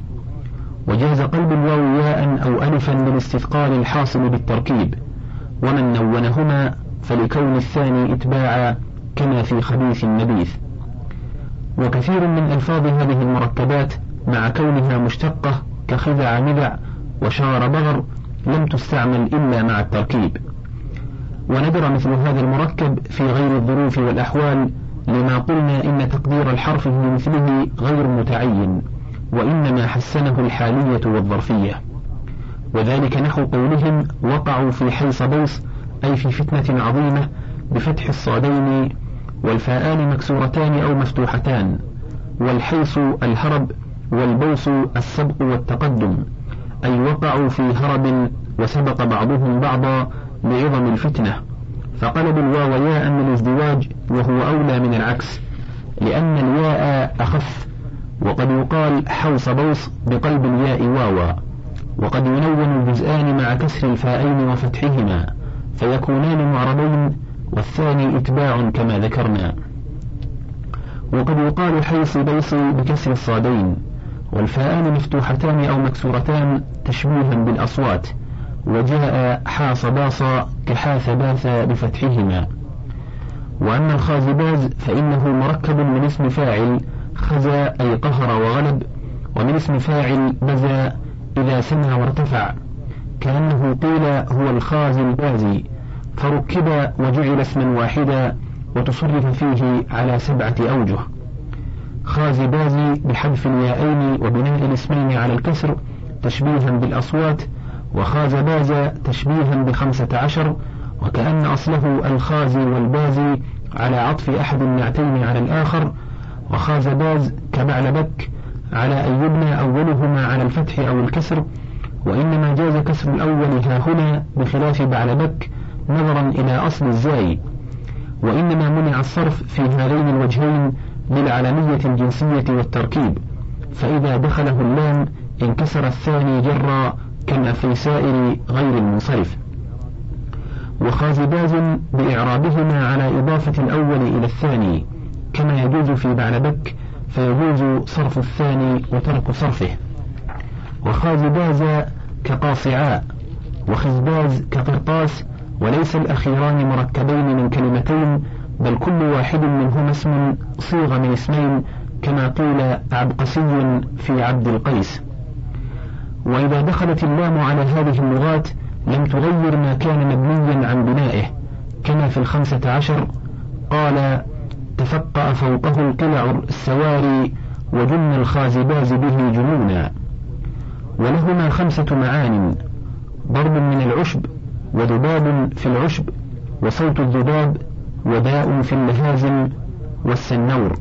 وجاز 0.88 1.22
قلب 1.22 1.52
الواو 1.52 1.96
ياء 1.96 2.44
أو 2.44 2.64
ألفا 2.64 2.92
للاستثقال 2.92 3.72
الحاصل 3.72 4.30
بالتركيب. 4.30 4.96
ومن 5.68 5.94
نونهما 5.94 6.76
فلكون 7.04 7.56
الثاني 7.56 8.14
إتباعا 8.14 8.76
كما 9.16 9.42
في 9.44 9.62
خبيث 9.62 10.04
النبيث 10.04 10.56
وكثير 11.78 12.28
من 12.28 12.52
ألفاظ 12.52 12.88
هذه 12.88 13.22
المركبات 13.22 13.94
مع 14.28 14.50
كونها 14.50 14.98
مشتقة 14.98 15.62
كخذع 15.88 16.40
مذع 16.40 16.76
وشار 17.22 17.68
بغر 17.68 18.04
لم 18.48 18.66
تستعمل 18.66 19.36
إلا 19.36 19.64
مع 19.64 19.80
التركيب. 19.80 20.38
وندر 21.50 21.92
مثل 21.92 22.10
هذا 22.10 22.40
المركب 22.40 23.00
في 23.10 23.24
غير 23.24 23.56
الظروف 23.56 23.98
والأحوال 23.98 24.70
لما 25.08 25.38
قلنا 25.38 25.84
إن 25.84 26.10
تقدير 26.10 26.50
الحرف 26.50 26.88
بمثله 26.88 27.68
غير 27.80 28.08
متعين 28.08 28.82
وإنما 29.32 29.88
حسنه 29.88 30.40
الحالية 30.40 31.02
والظرفية. 31.06 31.82
وذلك 32.76 33.18
نحو 33.18 33.46
قولهم 33.46 34.04
وقعوا 34.24 34.72
في 34.72 34.92
حيص 34.92 35.22
بوس 35.22 35.62
أي 36.04 36.16
في 36.18 36.32
فتنة 36.32 36.84
عظيمة 36.84 37.30
بفتح 37.72 38.08
الصادين 38.08 38.90
والفاءان 39.44 40.10
مكسورتان 40.10 40.80
أو 40.80 40.96
مفتوحتان 40.96 41.80
والحيص 42.40 42.98
الهرب 42.98 43.72
والبوس 44.12 44.70
السبق 44.98 45.42
والتقدم 45.42 46.18
أي 46.86 47.00
وقعوا 47.00 47.50
في 47.50 47.62
هرب 47.62 48.32
وسبق 48.60 49.04
بعضهم 49.04 49.60
بعضا 49.60 50.08
لعظم 50.44 50.86
الفتنة. 50.86 51.36
فقلب 52.02 52.38
الواو 52.38 52.72
ياء 52.72 53.10
من 53.10 53.28
الازدواج 53.28 53.90
وهو 54.10 54.42
أولى 54.48 54.80
من 54.80 54.94
العكس 54.94 55.40
لأن 56.02 56.38
الياء 56.38 57.16
أخف 57.20 57.68
وقد 58.22 58.52
يقال 58.52 59.10
حوص 59.10 59.50
بوص 59.50 59.90
بقلب 60.08 60.46
الياء 60.46 60.84
واوا. 60.84 61.45
وقد 61.98 62.26
ينون 62.26 62.82
الجزآن 62.82 63.38
مع 63.38 63.56
كسر 63.56 63.92
الفاءين 63.92 64.40
وفتحهما 64.50 65.26
فيكونان 65.76 66.52
معربين 66.52 67.18
والثاني 67.52 68.18
إتباع 68.18 68.70
كما 68.70 69.00
ذكرنا. 69.00 69.54
وقد 71.14 71.38
يقال 71.38 71.84
حيص 71.86 72.18
بيص 72.18 72.54
بكسر 72.54 73.12
الصادين 73.12 73.76
والفاءان 74.32 74.94
مفتوحتان 74.94 75.66
أو 75.66 75.80
مكسورتان 75.80 76.62
تشبيها 76.86 77.36
بالأصوات 77.36 78.08
وجاء 78.66 79.42
حاص 79.46 79.86
باص 79.86 80.24
كحاث 80.66 81.10
باث 81.10 81.48
بفتحهما. 81.48 82.48
وأما 83.62 83.94
الخازباز 83.94 84.70
فإنه 84.80 85.28
مركب 85.28 85.80
من 85.80 86.04
اسم 86.04 86.30
فاعل 86.30 86.80
خزى 87.16 87.64
أي 87.82 87.96
قهر 87.96 88.42
وغلب 88.42 88.84
ومن 89.36 89.56
اسم 89.56 89.80
فاعل 89.80 90.34
بزى 90.42 90.92
إذا 91.38 91.62
سمى 91.62 91.94
وارتفع. 91.94 92.54
كأنه 93.22 93.78
قيل 93.82 94.04
هو 94.38 94.50
الخازي 94.50 95.02
البازي. 95.02 95.64
فركب 96.18 96.92
وجعل 97.00 97.42
اسما 97.42 97.80
واحدا 97.80 98.38
وتصرف 98.76 99.26
فيه 99.26 99.86
على 99.92 100.20
سبعة 100.20 100.56
أوجه. 100.60 100.98
خازي 102.04 102.48
بازي 102.48 102.94
بحذف 102.94 103.48
اليائين 103.48 104.14
وبناء 104.26 104.66
الاسمين 104.66 105.12
على 105.12 105.34
الكسر 105.34 105.76
تشبيها 106.24 106.72
بالأصوات 106.72 107.42
وخاز 107.96 108.36
باز 108.36 108.74
تشبيها 109.04 109.56
بخمسة 109.56 110.08
عشر 110.14 110.56
وكأن 111.02 111.46
أصله 111.46 112.02
الخازي 112.06 112.60
والبازي 112.60 113.42
على 113.76 113.96
عطف 113.96 114.30
أحد 114.30 114.62
النعتين 114.62 115.24
على 115.24 115.40
الآخر. 115.40 115.92
وخاز 116.52 116.88
باز 116.88 117.34
كبعلبك 117.54 118.30
على 118.74 119.08
أن 119.08 119.24
يبنى 119.24 119.60
أولهما 119.60 120.26
على 120.26 120.44
الفتح 120.44 120.80
أو 120.80 121.00
الكسر 121.00 121.44
وإنما 122.06 122.54
جاز 122.56 122.78
كسر 122.78 123.14
الأول 123.14 123.62
ها 123.66 123.78
هنا 123.78 124.24
بخلاف 124.38 124.82
بعلبك 124.82 125.50
نظرا 125.90 126.30
إلى 126.30 126.58
أصل 126.58 126.88
الزاي. 126.88 127.40
وإنما 128.24 128.70
منع 128.70 129.00
الصرف 129.00 129.44
في 129.44 129.62
هذين 129.62 130.10
الوجهين 130.10 130.74
للعلمية 131.12 131.80
الجنسية 131.86 132.46
والتركيب. 132.50 133.18
فإذا 133.74 134.18
دخله 134.18 134.62
اللام 134.62 135.06
انكسر 135.44 135.88
الثاني 135.88 136.42
جرا 136.42 136.94
كما 137.28 137.52
في 137.52 137.76
سائر 137.76 138.38
غير 138.50 138.78
المنصرف. 138.78 139.38
وخازباز 140.82 141.56
بإعرابهما 141.94 142.88
على 142.88 143.20
إضافة 143.20 143.64
الأول 143.64 144.02
إلى 144.02 144.26
الثاني 144.26 144.86
كما 145.34 145.62
يجوز 145.64 145.92
في 145.92 146.14
بعلبك 146.14 146.76
فيجوز 147.16 147.86
صرف 147.86 148.18
الثاني 148.18 148.82
وترك 148.92 149.32
صرفه. 149.32 149.70
وخازباز 150.86 151.64
كقاصعاء 152.24 153.04
وخزباز 153.70 154.42
كقرطاس 154.52 155.24
وليس 155.60 155.96
الأخيران 155.96 156.70
مركبين 156.70 157.36
من 157.38 157.50
كلمتين 157.50 158.24
بل 158.60 158.78
كل 158.78 159.04
واحد 159.04 159.40
منهما 159.40 159.92
اسم 159.92 160.36
صيغ 160.60 161.00
من 161.00 161.14
اسمين 161.14 161.64
كما 162.02 162.28
قيل 162.28 162.78
عبقسي 162.92 163.82
في 163.98 164.24
عبد 164.24 164.48
القيس. 164.48 165.02
وإذا 166.26 166.62
دخلت 166.62 167.04
اللام 167.04 167.40
على 167.40 167.62
هذه 167.62 168.00
اللغات 168.00 168.48
لم 168.88 169.06
تغير 169.06 169.58
ما 169.58 169.74
كان 169.74 170.08
مبنيا 170.08 170.68
عن 170.68 170.86
بنائه 170.86 171.24
كما 171.84 172.08
في 172.08 172.18
الخمسة 172.18 172.72
عشر 172.72 173.08
قال 173.70 174.22
تفقأ 174.78 175.34
فوقه 175.34 175.90
القلع 175.90 176.32
السواري 176.50 177.34
وجن 177.74 178.14
الخازباز 178.14 178.94
به 178.94 179.32
جنونا. 179.32 179.92
ولهما 181.00 181.50
خمسة 181.50 181.86
معان 181.92 182.56
ضرب 183.32 183.52
من 183.52 183.82
العشب 183.82 184.26
وذباب 184.74 185.54
في 185.56 185.66
العشب 185.66 186.10
وصوت 186.62 187.00
الذباب 187.00 187.58
وداء 188.06 188.62
في 188.62 188.74
اللهازم 188.74 189.50
والسنور. 190.06 190.74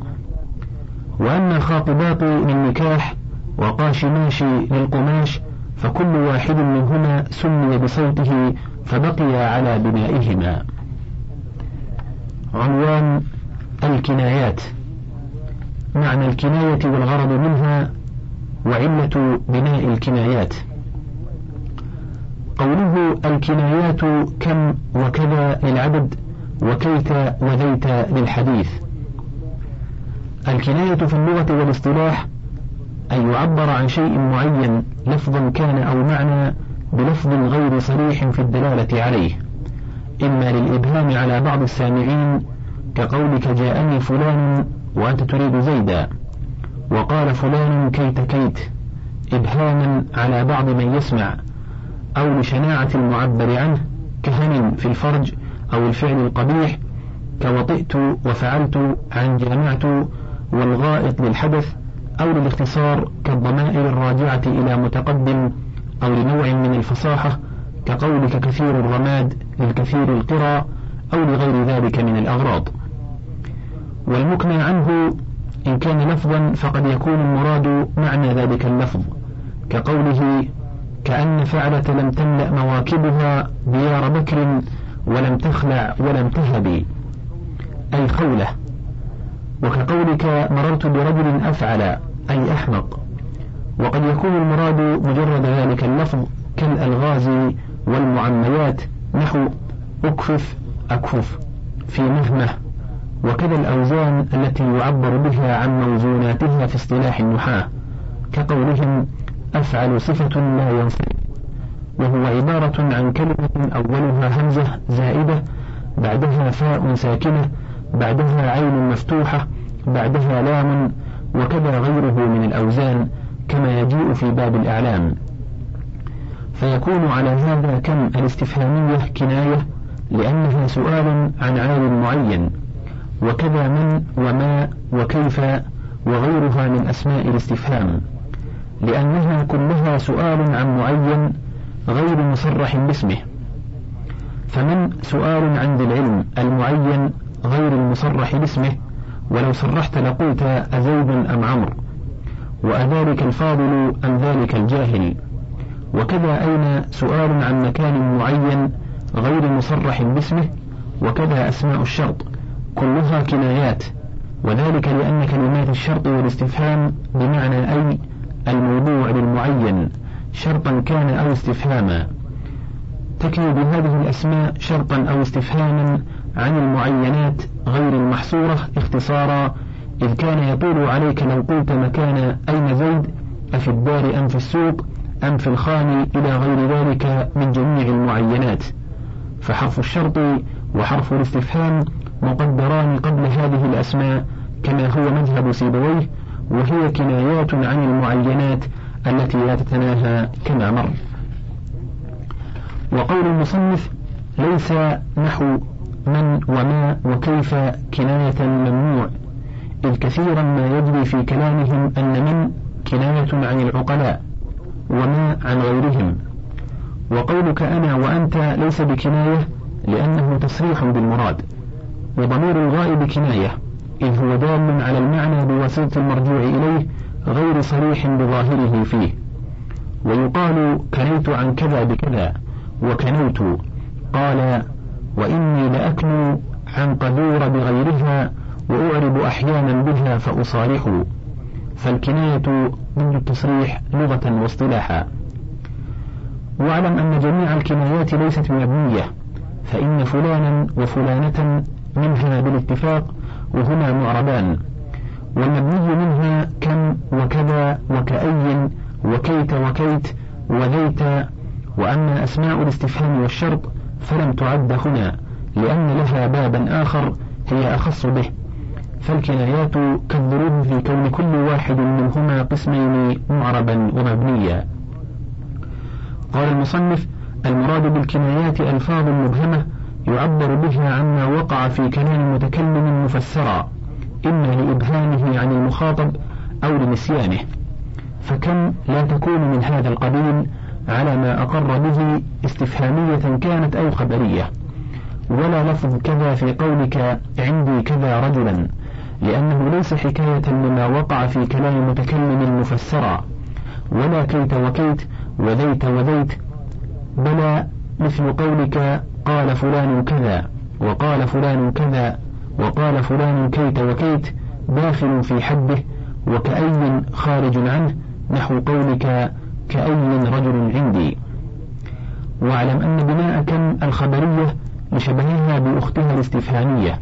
وأما 1.18 1.56
الخاطبات 1.56 2.22
للنكاح 2.22 3.14
وقاشماشي 3.58 4.66
للقماش 4.70 5.40
فكل 5.76 6.16
واحد 6.16 6.56
منهما 6.56 7.24
سمي 7.30 7.78
بصوته 7.78 8.54
فبقي 8.84 9.54
على 9.54 9.78
بنائهما. 9.78 10.62
عنوان 12.54 13.22
الكنايات. 13.86 14.60
معنى 15.94 16.26
الكناية 16.26 16.78
والغرض 16.84 17.32
منها 17.32 17.90
وعلة 18.66 19.40
بناء 19.48 19.84
الكنايات. 19.84 20.54
قوله 22.58 23.18
الكنايات 23.24 24.00
كم 24.40 24.74
وكذا 24.94 25.60
للعدد 25.62 26.14
وكيت 26.62 27.10
وذيت 27.40 27.86
للحديث. 27.86 28.70
الكناية 30.48 30.94
في 30.94 31.14
اللغة 31.14 31.58
والاصطلاح 31.58 32.26
أن 33.12 33.30
يعبر 33.30 33.70
عن 33.70 33.88
شيء 33.88 34.18
معين 34.18 34.82
لفظا 35.06 35.50
كان 35.50 35.78
أو 35.78 36.02
معنى 36.04 36.54
بلفظ 36.92 37.32
غير 37.32 37.78
صريح 37.78 38.24
في 38.30 38.38
الدلالة 38.38 39.02
عليه. 39.02 39.38
إما 40.22 40.52
للإبهام 40.52 41.16
على 41.16 41.40
بعض 41.40 41.62
السامعين 41.62 42.53
كقولك 42.94 43.48
جاءني 43.48 44.00
فلان 44.00 44.66
وأنت 44.94 45.22
تريد 45.22 45.60
زيدا. 45.60 46.08
وقال 46.90 47.34
فلان 47.34 47.90
كيت 47.90 48.20
كيت 48.20 48.58
إبهاما 49.32 50.04
على 50.14 50.44
بعض 50.44 50.68
من 50.68 50.94
يسمع 50.94 51.36
أو 52.16 52.40
لشناعة 52.40 52.88
المعبر 52.94 53.58
عنه 53.58 53.80
كهن 54.22 54.74
في 54.78 54.86
الفرج 54.86 55.34
أو 55.72 55.86
الفعل 55.86 56.26
القبيح 56.26 56.78
كوطئت 57.42 57.96
وفعلت 58.24 58.96
عن 59.12 59.36
جامعت 59.36 59.84
والغائط 60.52 61.20
للحدث 61.20 61.74
أو 62.20 62.32
للاختصار 62.32 63.10
كالضمائر 63.24 63.88
الراجعة 63.88 64.42
إلى 64.46 64.76
متقدم 64.76 65.50
أو 66.02 66.14
لنوع 66.14 66.52
من 66.52 66.74
الفصاحة 66.74 67.38
كقولك 67.86 68.40
كثير 68.40 68.70
الرماد 68.70 69.42
للكثير 69.60 70.16
القرى 70.16 70.64
أو 71.14 71.24
لغير 71.24 71.64
ذلك 71.64 71.98
من 71.98 72.16
الأغراض. 72.16 72.68
والمكنى 74.06 74.62
عنه 74.62 75.16
إن 75.66 75.78
كان 75.78 76.10
لفظا 76.10 76.52
فقد 76.52 76.86
يكون 76.86 77.14
المراد 77.14 77.88
معنى 77.96 78.34
ذلك 78.34 78.66
اللفظ 78.66 79.00
كقوله 79.70 80.44
كأن 81.04 81.44
فعلة 81.44 81.82
لم 82.00 82.10
تملأ 82.10 82.50
مواكبها 82.50 83.50
ديار 83.66 84.08
بكر 84.08 84.60
ولم 85.06 85.38
تخلع 85.38 85.94
ولم 85.98 86.28
تهبي 86.28 86.86
أي 87.94 88.08
خولة 88.08 88.46
وكقولك 89.62 90.48
مررت 90.50 90.86
برجل 90.86 91.40
أفعل 91.44 91.82
أي 92.30 92.52
أحمق. 92.52 93.00
وقد 93.78 94.04
يكون 94.04 94.36
المراد 94.36 94.80
مجرد 94.80 95.46
ذلك 95.46 95.84
اللفظ 95.84 96.18
كالألغاز 96.56 97.30
والمعميات 97.86 98.82
نحو 99.14 99.48
أكفف 100.04 100.56
أكفف 100.90 101.38
في 101.88 102.02
مهمة. 102.02 102.48
وكذا 103.24 103.54
الأوزان 103.54 104.26
التي 104.34 104.76
يعبر 104.78 105.16
بها 105.16 105.56
عن 105.56 105.80
موزوناتها 105.80 106.66
في 106.66 106.74
اصطلاح 106.74 107.20
النحاة 107.20 107.68
كقولهم 108.32 109.06
أفعل 109.54 110.00
صفة 110.00 110.40
لا 110.40 110.70
ينصرف 110.70 111.14
وهو 111.98 112.26
عبارة 112.26 112.94
عن 112.94 113.12
كلمة 113.12 113.70
أولها 113.74 114.40
همزة 114.40 114.78
زائدة 114.88 115.42
بعدها 115.98 116.50
فاء 116.50 116.94
ساكنة 116.94 117.50
بعدها 117.94 118.50
عين 118.50 118.88
مفتوحة 118.88 119.46
بعدها 119.86 120.42
لام 120.42 120.92
وكذا 121.34 121.78
غيره 121.78 122.26
من 122.26 122.44
الأوزان 122.44 123.08
كما 123.48 123.80
يجيء 123.80 124.12
في 124.12 124.30
باب 124.30 124.54
الإعلام. 124.54 125.14
فيكون 126.54 127.06
على 127.06 127.28
هذا 127.30 127.78
كم 127.78 128.06
الاستفهامية 128.06 128.98
كناية 129.16 129.66
لأنها 130.10 130.66
سؤال 130.66 131.30
عن 131.40 131.58
عالم 131.58 132.02
معين. 132.02 132.50
وكذا 133.24 133.68
من 133.68 134.04
وما 134.16 134.68
وكيف 134.92 135.40
وغيرها 136.06 136.68
من 136.68 136.86
أسماء 136.86 137.28
الاستفهام 137.28 138.00
لأنها 138.82 139.42
كلها 139.42 139.98
سؤال 139.98 140.54
عن 140.54 140.78
معين 140.78 141.32
غير 141.88 142.22
مصرح 142.22 142.76
باسمه. 142.76 143.16
فمن 144.48 144.90
سؤال 145.02 145.58
عن 145.58 145.76
ذي 145.76 145.84
العلم 145.84 146.24
المعين 146.38 147.10
غير 147.44 147.72
المصرح 147.72 148.36
باسمه؟ 148.36 148.72
ولو 149.30 149.52
صرحت 149.52 149.98
لقلت 149.98 150.42
أزيد 150.72 151.10
أم 151.10 151.44
عمرو؟ 151.44 151.72
وأذلك 152.62 153.22
الفاضل 153.22 153.92
أم 154.04 154.16
ذلك 154.16 154.54
الجاهل؟ 154.54 155.14
وكذا 155.94 156.44
أين 156.44 156.82
سؤال 156.90 157.44
عن 157.44 157.62
مكان 157.62 158.18
معين 158.18 158.72
غير 159.16 159.52
مصرح 159.52 160.02
باسمه؟ 160.02 160.48
وكذا 161.02 161.48
أسماء 161.48 161.82
الشرط؟ 161.82 162.33
كلها 162.74 163.22
كنايات. 163.22 163.84
وذلك 164.44 164.88
لأن 164.88 165.24
كلمات 165.24 165.68
الشرط 165.68 166.06
والاستفهام 166.06 166.94
بمعنى 167.14 167.72
أي 167.72 167.98
الموضوع 168.48 169.10
للمعين 169.10 169.88
شرطا 170.32 170.80
كان 170.80 171.08
أو 171.10 171.32
استفهاما. 171.32 172.06
تكني 173.20 173.52
بهذه 173.52 174.00
الأسماء 174.02 174.54
شرطا 174.58 174.96
أو 174.96 175.22
استفهاما 175.22 176.02
عن 176.36 176.58
المعينات 176.58 177.42
غير 177.66 177.88
المحصورة 177.88 178.58
اختصارا 178.76 179.54
إذ 180.02 180.14
كان 180.14 180.38
يطول 180.38 180.84
عليك 180.84 181.22
لو 181.22 181.44
قلت 181.48 181.72
مكان 181.72 182.36
أين 182.48 182.74
زيد 182.76 183.06
أفي 183.54 183.68
الدار 183.68 184.18
أم 184.18 184.28
في 184.28 184.36
السوق 184.36 184.86
أم 185.24 185.36
في 185.36 185.46
الخان 185.46 186.06
إلى 186.16 186.36
غير 186.36 186.68
ذلك 186.68 187.30
من 187.36 187.52
جميع 187.52 187.86
المعينات. 187.88 188.64
فحرف 189.40 189.78
الشرط 189.78 190.18
وحرف 190.74 191.12
الاستفهام 191.12 191.84
مقدران 192.24 192.98
قبل 192.98 193.26
هذه 193.26 193.64
الأسماء 193.64 194.24
كما 194.62 194.86
هو 194.88 195.14
مذهب 195.14 195.52
سيبويه 195.52 196.08
وهي 196.50 196.88
كنايات 196.88 197.54
عن 197.54 197.84
المعينات 197.84 198.64
التي 199.06 199.38
لا 199.38 199.54
تتناهى 199.54 200.28
كما 200.44 200.70
مر. 200.70 200.90
وقول 202.92 203.26
المصنف 203.26 203.90
ليس 204.38 204.72
نحو 205.18 205.58
من 206.06 206.40
وما 206.48 206.96
وكيف 207.04 207.54
كناية 207.94 208.42
ممنوع 208.42 209.08
إذ 209.84 209.96
كثيرا 209.96 210.42
ما 210.42 210.78
يجري 210.78 211.04
في 211.04 211.22
كلامهم 211.22 211.92
أن 211.98 212.24
من 212.24 212.50
كناية 212.90 213.46
عن 213.46 213.60
العقلاء 213.60 214.22
وما 214.90 215.36
عن 215.44 215.58
غيرهم. 215.58 216.16
وقولك 217.10 217.62
أنا 217.62 217.94
وأنت 217.94 218.36
ليس 218.36 218.80
بكناية 218.80 219.48
لأنه 219.88 220.38
تصريح 220.38 220.84
بالمراد. 220.84 221.42
وضمير 222.18 222.68
الغائب 222.68 223.12
كناية 223.12 223.50
إذ 224.02 224.18
هو 224.18 224.36
دال 224.36 224.82
على 224.82 224.98
المعنى 224.98 225.46
بواسطة 225.46 225.98
المرجوع 225.98 226.40
إليه 226.40 226.86
غير 227.26 227.60
صريح 227.60 228.06
بظاهره 228.06 228.82
فيه. 228.84 229.14
ويقال 230.04 230.78
كنيت 230.94 231.28
عن 231.28 231.54
كذا 231.54 231.84
بكذا 231.84 232.34
وكنوت 232.82 233.42
قال 234.12 234.62
وإني 235.16 235.68
لأكنو 235.68 236.40
عن 236.76 236.94
قدور 236.94 237.48
بغيرها 237.48 238.32
وأعرب 238.68 239.20
أحيانا 239.20 239.82
بها 239.82 240.18
فأصالح 240.18 241.02
فالكناية 241.76 242.70
ضد 242.98 243.14
التصريح 243.14 243.80
لغة 243.94 244.42
واصطلاحا. 244.42 245.06
واعلم 246.58 246.98
أن 246.98 247.20
جميع 247.20 247.56
الكنايات 247.56 248.14
ليست 248.14 248.50
مبنية 248.50 249.04
فإن 249.64 250.04
فلانا 250.04 250.66
وفلانة 250.76 251.64
منها 251.96 252.40
بالاتفاق 252.40 253.14
وهما 253.54 253.92
معربان 253.92 254.58
والمبني 255.36 255.94
منها 255.94 256.48
كم 256.60 256.96
وكذا 257.12 257.78
وكأي 257.90 258.68
وكيت 259.04 259.54
وكيت 259.54 260.08
وذيت. 260.48 261.00
وأما 261.78 262.24
أسماء 262.24 262.62
الاستفهام 262.62 263.20
والشرط 263.20 263.60
فلم 264.00 264.32
تعد 264.32 264.72
هنا 264.72 265.16
لأن 265.56 265.86
لها 265.86 266.26
بابا 266.26 266.82
آخر 266.82 267.14
هي 267.50 267.74
أخص 267.74 268.06
به. 268.06 268.30
فالكنايات 269.00 269.74
كالظروف 270.08 270.68
في 270.68 270.80
كون 270.80 271.08
كل 271.08 271.34
واحد 271.36 271.76
منهما 271.78 272.42
قسمين 272.42 273.18
معربا 273.30 273.74
ومبنيا. 273.74 274.66
قال 276.32 276.48
المصنف 276.48 277.06
المراد 277.46 277.82
بالكنايات 277.94 278.60
ألفاظ 278.60 279.08
مبهمة 279.08 279.66
يعبر 280.06 280.54
بها 280.54 280.94
عما 280.94 281.26
وقع 281.26 281.68
في 281.68 281.88
كلام 281.88 282.20
المتكلم 282.20 283.04
مفسرا 283.04 283.68
إما 284.26 284.46
لإبهامه 284.46 285.38
عن 285.38 285.52
المخاطب 285.52 286.16
أو 286.64 286.76
لنسيانه. 286.76 287.38
فكم 288.20 288.72
لا 288.88 289.02
تكون 289.02 289.40
من 289.50 289.64
هذا 289.64 289.88
القبيل 289.88 290.46
على 290.88 291.16
ما 291.16 291.42
أقر 291.42 291.78
به 291.78 292.22
استفهامية 292.44 293.36
كانت 293.36 293.76
أو 293.76 293.90
خبرية. 293.90 294.50
ولا 295.30 295.72
لفظ 295.72 295.96
كذا 295.96 296.34
في 296.34 296.52
قولك 296.52 297.20
عندي 297.38 297.82
كذا 297.82 298.20
رجلا 298.20 298.68
لأنه 299.22 299.68
ليس 299.68 299.94
حكاية 299.94 300.50
لما 300.50 300.86
وقع 300.86 301.26
في 301.26 301.46
كلام 301.46 301.90
متكلم 301.90 302.60
مفسرا. 302.60 303.24
ولا 303.92 304.24
كيت 304.24 304.54
وكيت 304.54 305.08
وذيت 305.38 305.84
وذيت 305.84 306.38
بلى 307.16 307.66
مثل 308.00 308.32
قولك 308.32 309.02
قال 309.24 309.56
فلان 309.56 310.04
كذا 310.04 310.50
وقال 310.80 311.28
فلان 311.28 311.72
كذا 311.72 312.18
وقال 312.58 313.02
فلان 313.02 313.50
كيت 313.50 313.78
وكيت 313.78 314.34
داخل 314.68 315.22
في 315.24 315.40
حده 315.42 315.78
وكأي 316.26 317.02
خارج 317.12 317.68
عنه 317.68 317.94
نحو 318.30 318.60
قولك 318.60 319.32
كأي 319.68 320.18
رجل 320.18 320.72
عندي. 320.76 321.18
واعلم 322.40 322.80
أن 322.82 322.96
بناء 322.96 323.42
كم 323.42 323.76
الخبرية 323.82 324.56
لشبهها 324.92 325.58
بأختها 325.58 326.14
الاستفهامية. 326.14 326.98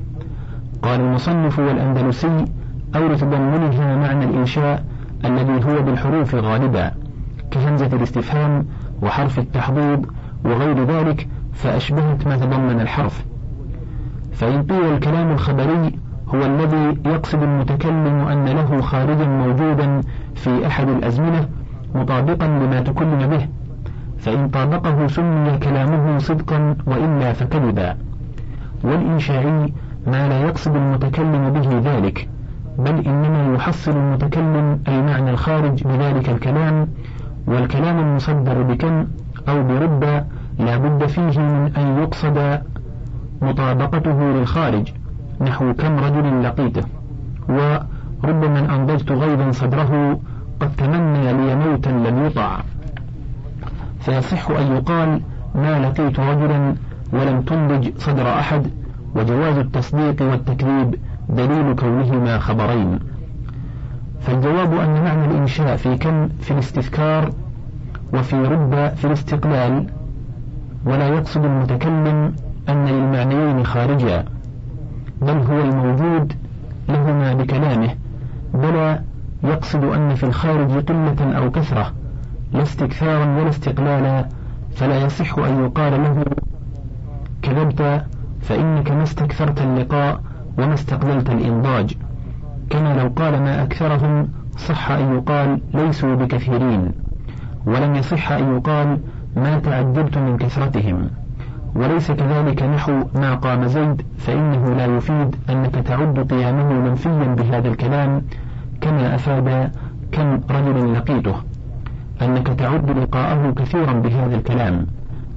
قال 0.83 1.01
المصنف 1.01 1.59
والأندلسي 1.59 2.45
أو 2.97 3.09
لتضمنها 3.09 3.97
معنى 3.97 4.25
الإنشاء 4.25 4.85
الذي 5.25 5.65
هو 5.65 5.83
بالحروف 5.83 6.35
غالبا 6.35 6.91
كهمزة 7.51 7.87
الاستفهام 7.87 8.67
وحرف 9.03 9.39
التحضيض 9.39 10.07
وغير 10.45 10.85
ذلك 10.85 11.29
فأشبهت 11.53 12.27
ما 12.27 12.37
تضمن 12.37 12.81
الحرف. 12.81 13.25
فإن 14.33 14.63
قيل 14.63 14.93
الكلام 14.95 15.31
الخبري 15.31 15.99
هو 16.29 16.47
الذي 16.47 16.99
يقصد 17.07 17.43
المتكلم 17.43 18.07
أن 18.07 18.45
له 18.45 18.81
خارجا 18.81 19.27
موجودا 19.27 20.01
في 20.35 20.67
أحد 20.67 20.89
الأزمنة 20.89 21.49
مطابقا 21.95 22.47
لما 22.47 22.81
تكلم 22.81 23.27
به. 23.27 23.49
فإن 24.19 24.49
طابقه 24.49 25.07
سمي 25.07 25.59
كلامه 25.59 26.19
صدقا 26.19 26.77
وإلا 26.87 27.33
فكذبا. 27.33 27.97
والإنشائي 28.85 29.73
ما 30.07 30.29
لا 30.29 30.41
يقصد 30.41 30.77
المتكلم 30.77 31.51
به 31.51 31.93
ذلك 31.93 32.29
بل 32.79 33.07
إنما 33.07 33.55
يحصل 33.55 33.91
المتكلم 33.97 34.81
المعنى 34.89 35.31
الخارج 35.31 35.83
بذلك 35.85 36.29
الكلام 36.29 36.89
والكلام 37.47 37.99
المصدر 37.99 38.63
بكم 38.63 39.07
أو 39.49 39.63
برب 39.63 40.25
لا 40.65 40.77
بد 40.77 41.07
فيه 41.07 41.41
من 41.41 41.73
أن 41.77 42.03
يقصد 42.03 42.63
مطابقته 43.43 44.23
للخارج 44.23 44.93
نحو 45.41 45.75
كم 45.75 45.99
رجل 45.99 46.43
لقيته 46.43 46.83
ورب 47.49 48.45
من 48.45 48.71
أنضجت 48.71 49.13
غيظا 49.13 49.51
صدره 49.53 50.21
قد 50.61 50.77
تمنى 50.77 51.33
لي 51.33 51.55
موتا 51.57 51.91
لم 51.91 52.27
يطع. 52.27 52.61
فيصح 54.01 54.51
أن 54.51 54.77
يقال 54.77 55.21
ما 55.55 55.79
لقيت 55.79 56.21
رجلا 56.21 56.75
ولم 57.13 57.43
تنضج 57.43 57.91
صدر 57.99 58.29
أحد 58.29 58.71
وجواز 59.15 59.57
التصديق 59.57 60.23
والتكذيب 60.23 60.95
دليل 61.29 61.75
كونهما 61.75 62.39
خبرين. 62.39 62.99
فالجواب 64.21 64.75
أن 64.75 65.05
معنى 65.05 65.25
الإنشاء 65.25 65.77
في 65.77 65.97
كم 65.97 66.29
في 66.29 66.51
الاستذكار 66.51 67.31
وفي 68.15 68.37
رب 68.37 68.95
في 68.95 69.05
الاستقلال 69.05 69.87
ولا 70.87 71.09
يقصد 71.09 71.45
المتكلم 71.45 72.35
أن 72.69 72.87
للمعنيين 72.87 73.67
خارجا 73.67 74.25
بل 75.23 75.31
هو 75.37 75.61
الموجود 75.61 76.33
لهما 76.89 77.35
بكلامه 77.35 77.95
بل 78.55 78.99
يقصد 79.45 79.85
أن 79.85 80.15
في 80.15 80.25
الخارج 80.25 80.71
قلة 80.71 81.37
أو 81.39 81.51
كثرة 81.51 81.93
لا 82.53 82.63
استكثارا 82.63 83.39
ولا 83.39 83.49
استقلالا 83.49 84.29
فلا 84.77 85.05
يصح 85.05 85.39
أن 85.39 85.65
يقال 85.65 85.93
له 85.93 86.25
كذبت 87.43 88.05
فإنك 88.41 88.91
ما 88.91 89.03
استكثرت 89.03 89.61
اللقاء 89.61 90.21
وما 90.59 90.75
استقبلت 90.75 91.31
الإنضاج. 91.31 91.97
كما 92.71 92.95
لو 92.95 93.09
قال 93.17 93.43
ما 93.43 93.63
أكثرهم 93.63 94.29
صح 94.57 94.91
أن 94.91 95.15
يقال 95.15 95.61
ليسوا 95.75 96.15
بكثيرين 96.15 96.93
ولم 97.67 97.95
يصح 97.95 98.33
أن 98.33 98.57
يقال 98.57 98.99
ما 99.37 99.59
تعجبت 99.59 100.19
من 100.19 100.37
كثرتهم. 100.37 101.11
وليس 101.75 102.13
كذلك 102.13 102.63
نحو 102.63 102.93
ما 103.15 103.35
قام 103.35 103.67
زيد 103.67 104.03
فإنه 104.19 104.75
لا 104.75 104.87
يفيد 104.87 105.37
أنك 105.51 105.75
تعد 105.75 106.33
قيامه 106.33 106.73
منفيا 106.73 107.35
بهذا 107.35 107.69
الكلام 107.69 108.23
كما 108.81 109.15
أفاد 109.15 109.73
كم 110.13 110.41
رجل 110.51 110.95
لقيته. 110.95 111.35
أنك 112.23 112.47
تعد 112.47 112.91
لقاءه 112.91 113.53
كثيرا 113.57 113.93
بهذا 113.93 114.37
الكلام 114.37 114.87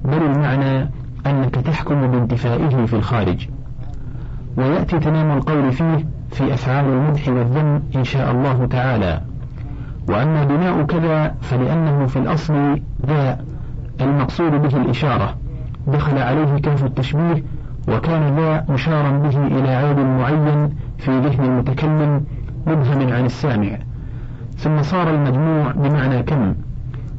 بل 0.06 0.24
المعنى 0.24 0.90
أنك 1.26 1.56
تحكم 1.56 2.08
بانتفائه 2.12 2.86
في 2.86 2.94
الخارج. 2.96 3.48
ويأتي 4.58 5.00
تمام 5.00 5.38
القول 5.38 5.72
فيه 5.72 6.06
في 6.32 6.54
أفعال 6.54 6.86
المدح 6.86 7.28
والذم 7.28 7.84
إن 7.96 8.04
شاء 8.04 8.32
الله 8.32 8.66
تعالى. 8.66 9.22
وأما 10.10 10.44
بناء 10.44 10.84
كذا 10.84 11.36
فلأنه 11.42 12.06
في 12.06 12.20
الأصل 12.20 12.82
ذا 13.06 13.38
المقصود 14.02 14.52
به 14.52 14.78
الإشارة 14.78 15.36
دخل 15.88 16.18
عليه 16.18 16.58
كهف 16.58 16.84
التشبيه 16.84 17.44
وكان 17.88 18.36
ذا 18.36 18.66
مشارا 18.70 19.12
به 19.12 19.48
إلى 19.48 19.70
عيب 19.70 20.00
معين 20.00 20.70
في 20.98 21.20
ذهن 21.20 21.46
المتكلم 21.46 22.26
مبهم 22.68 23.14
عن 23.14 23.26
السامع. 23.26 23.78
ثم 24.58 24.82
صار 24.82 25.10
المجموع 25.10 25.72
بمعنى 25.72 26.24
كم 26.24 26.56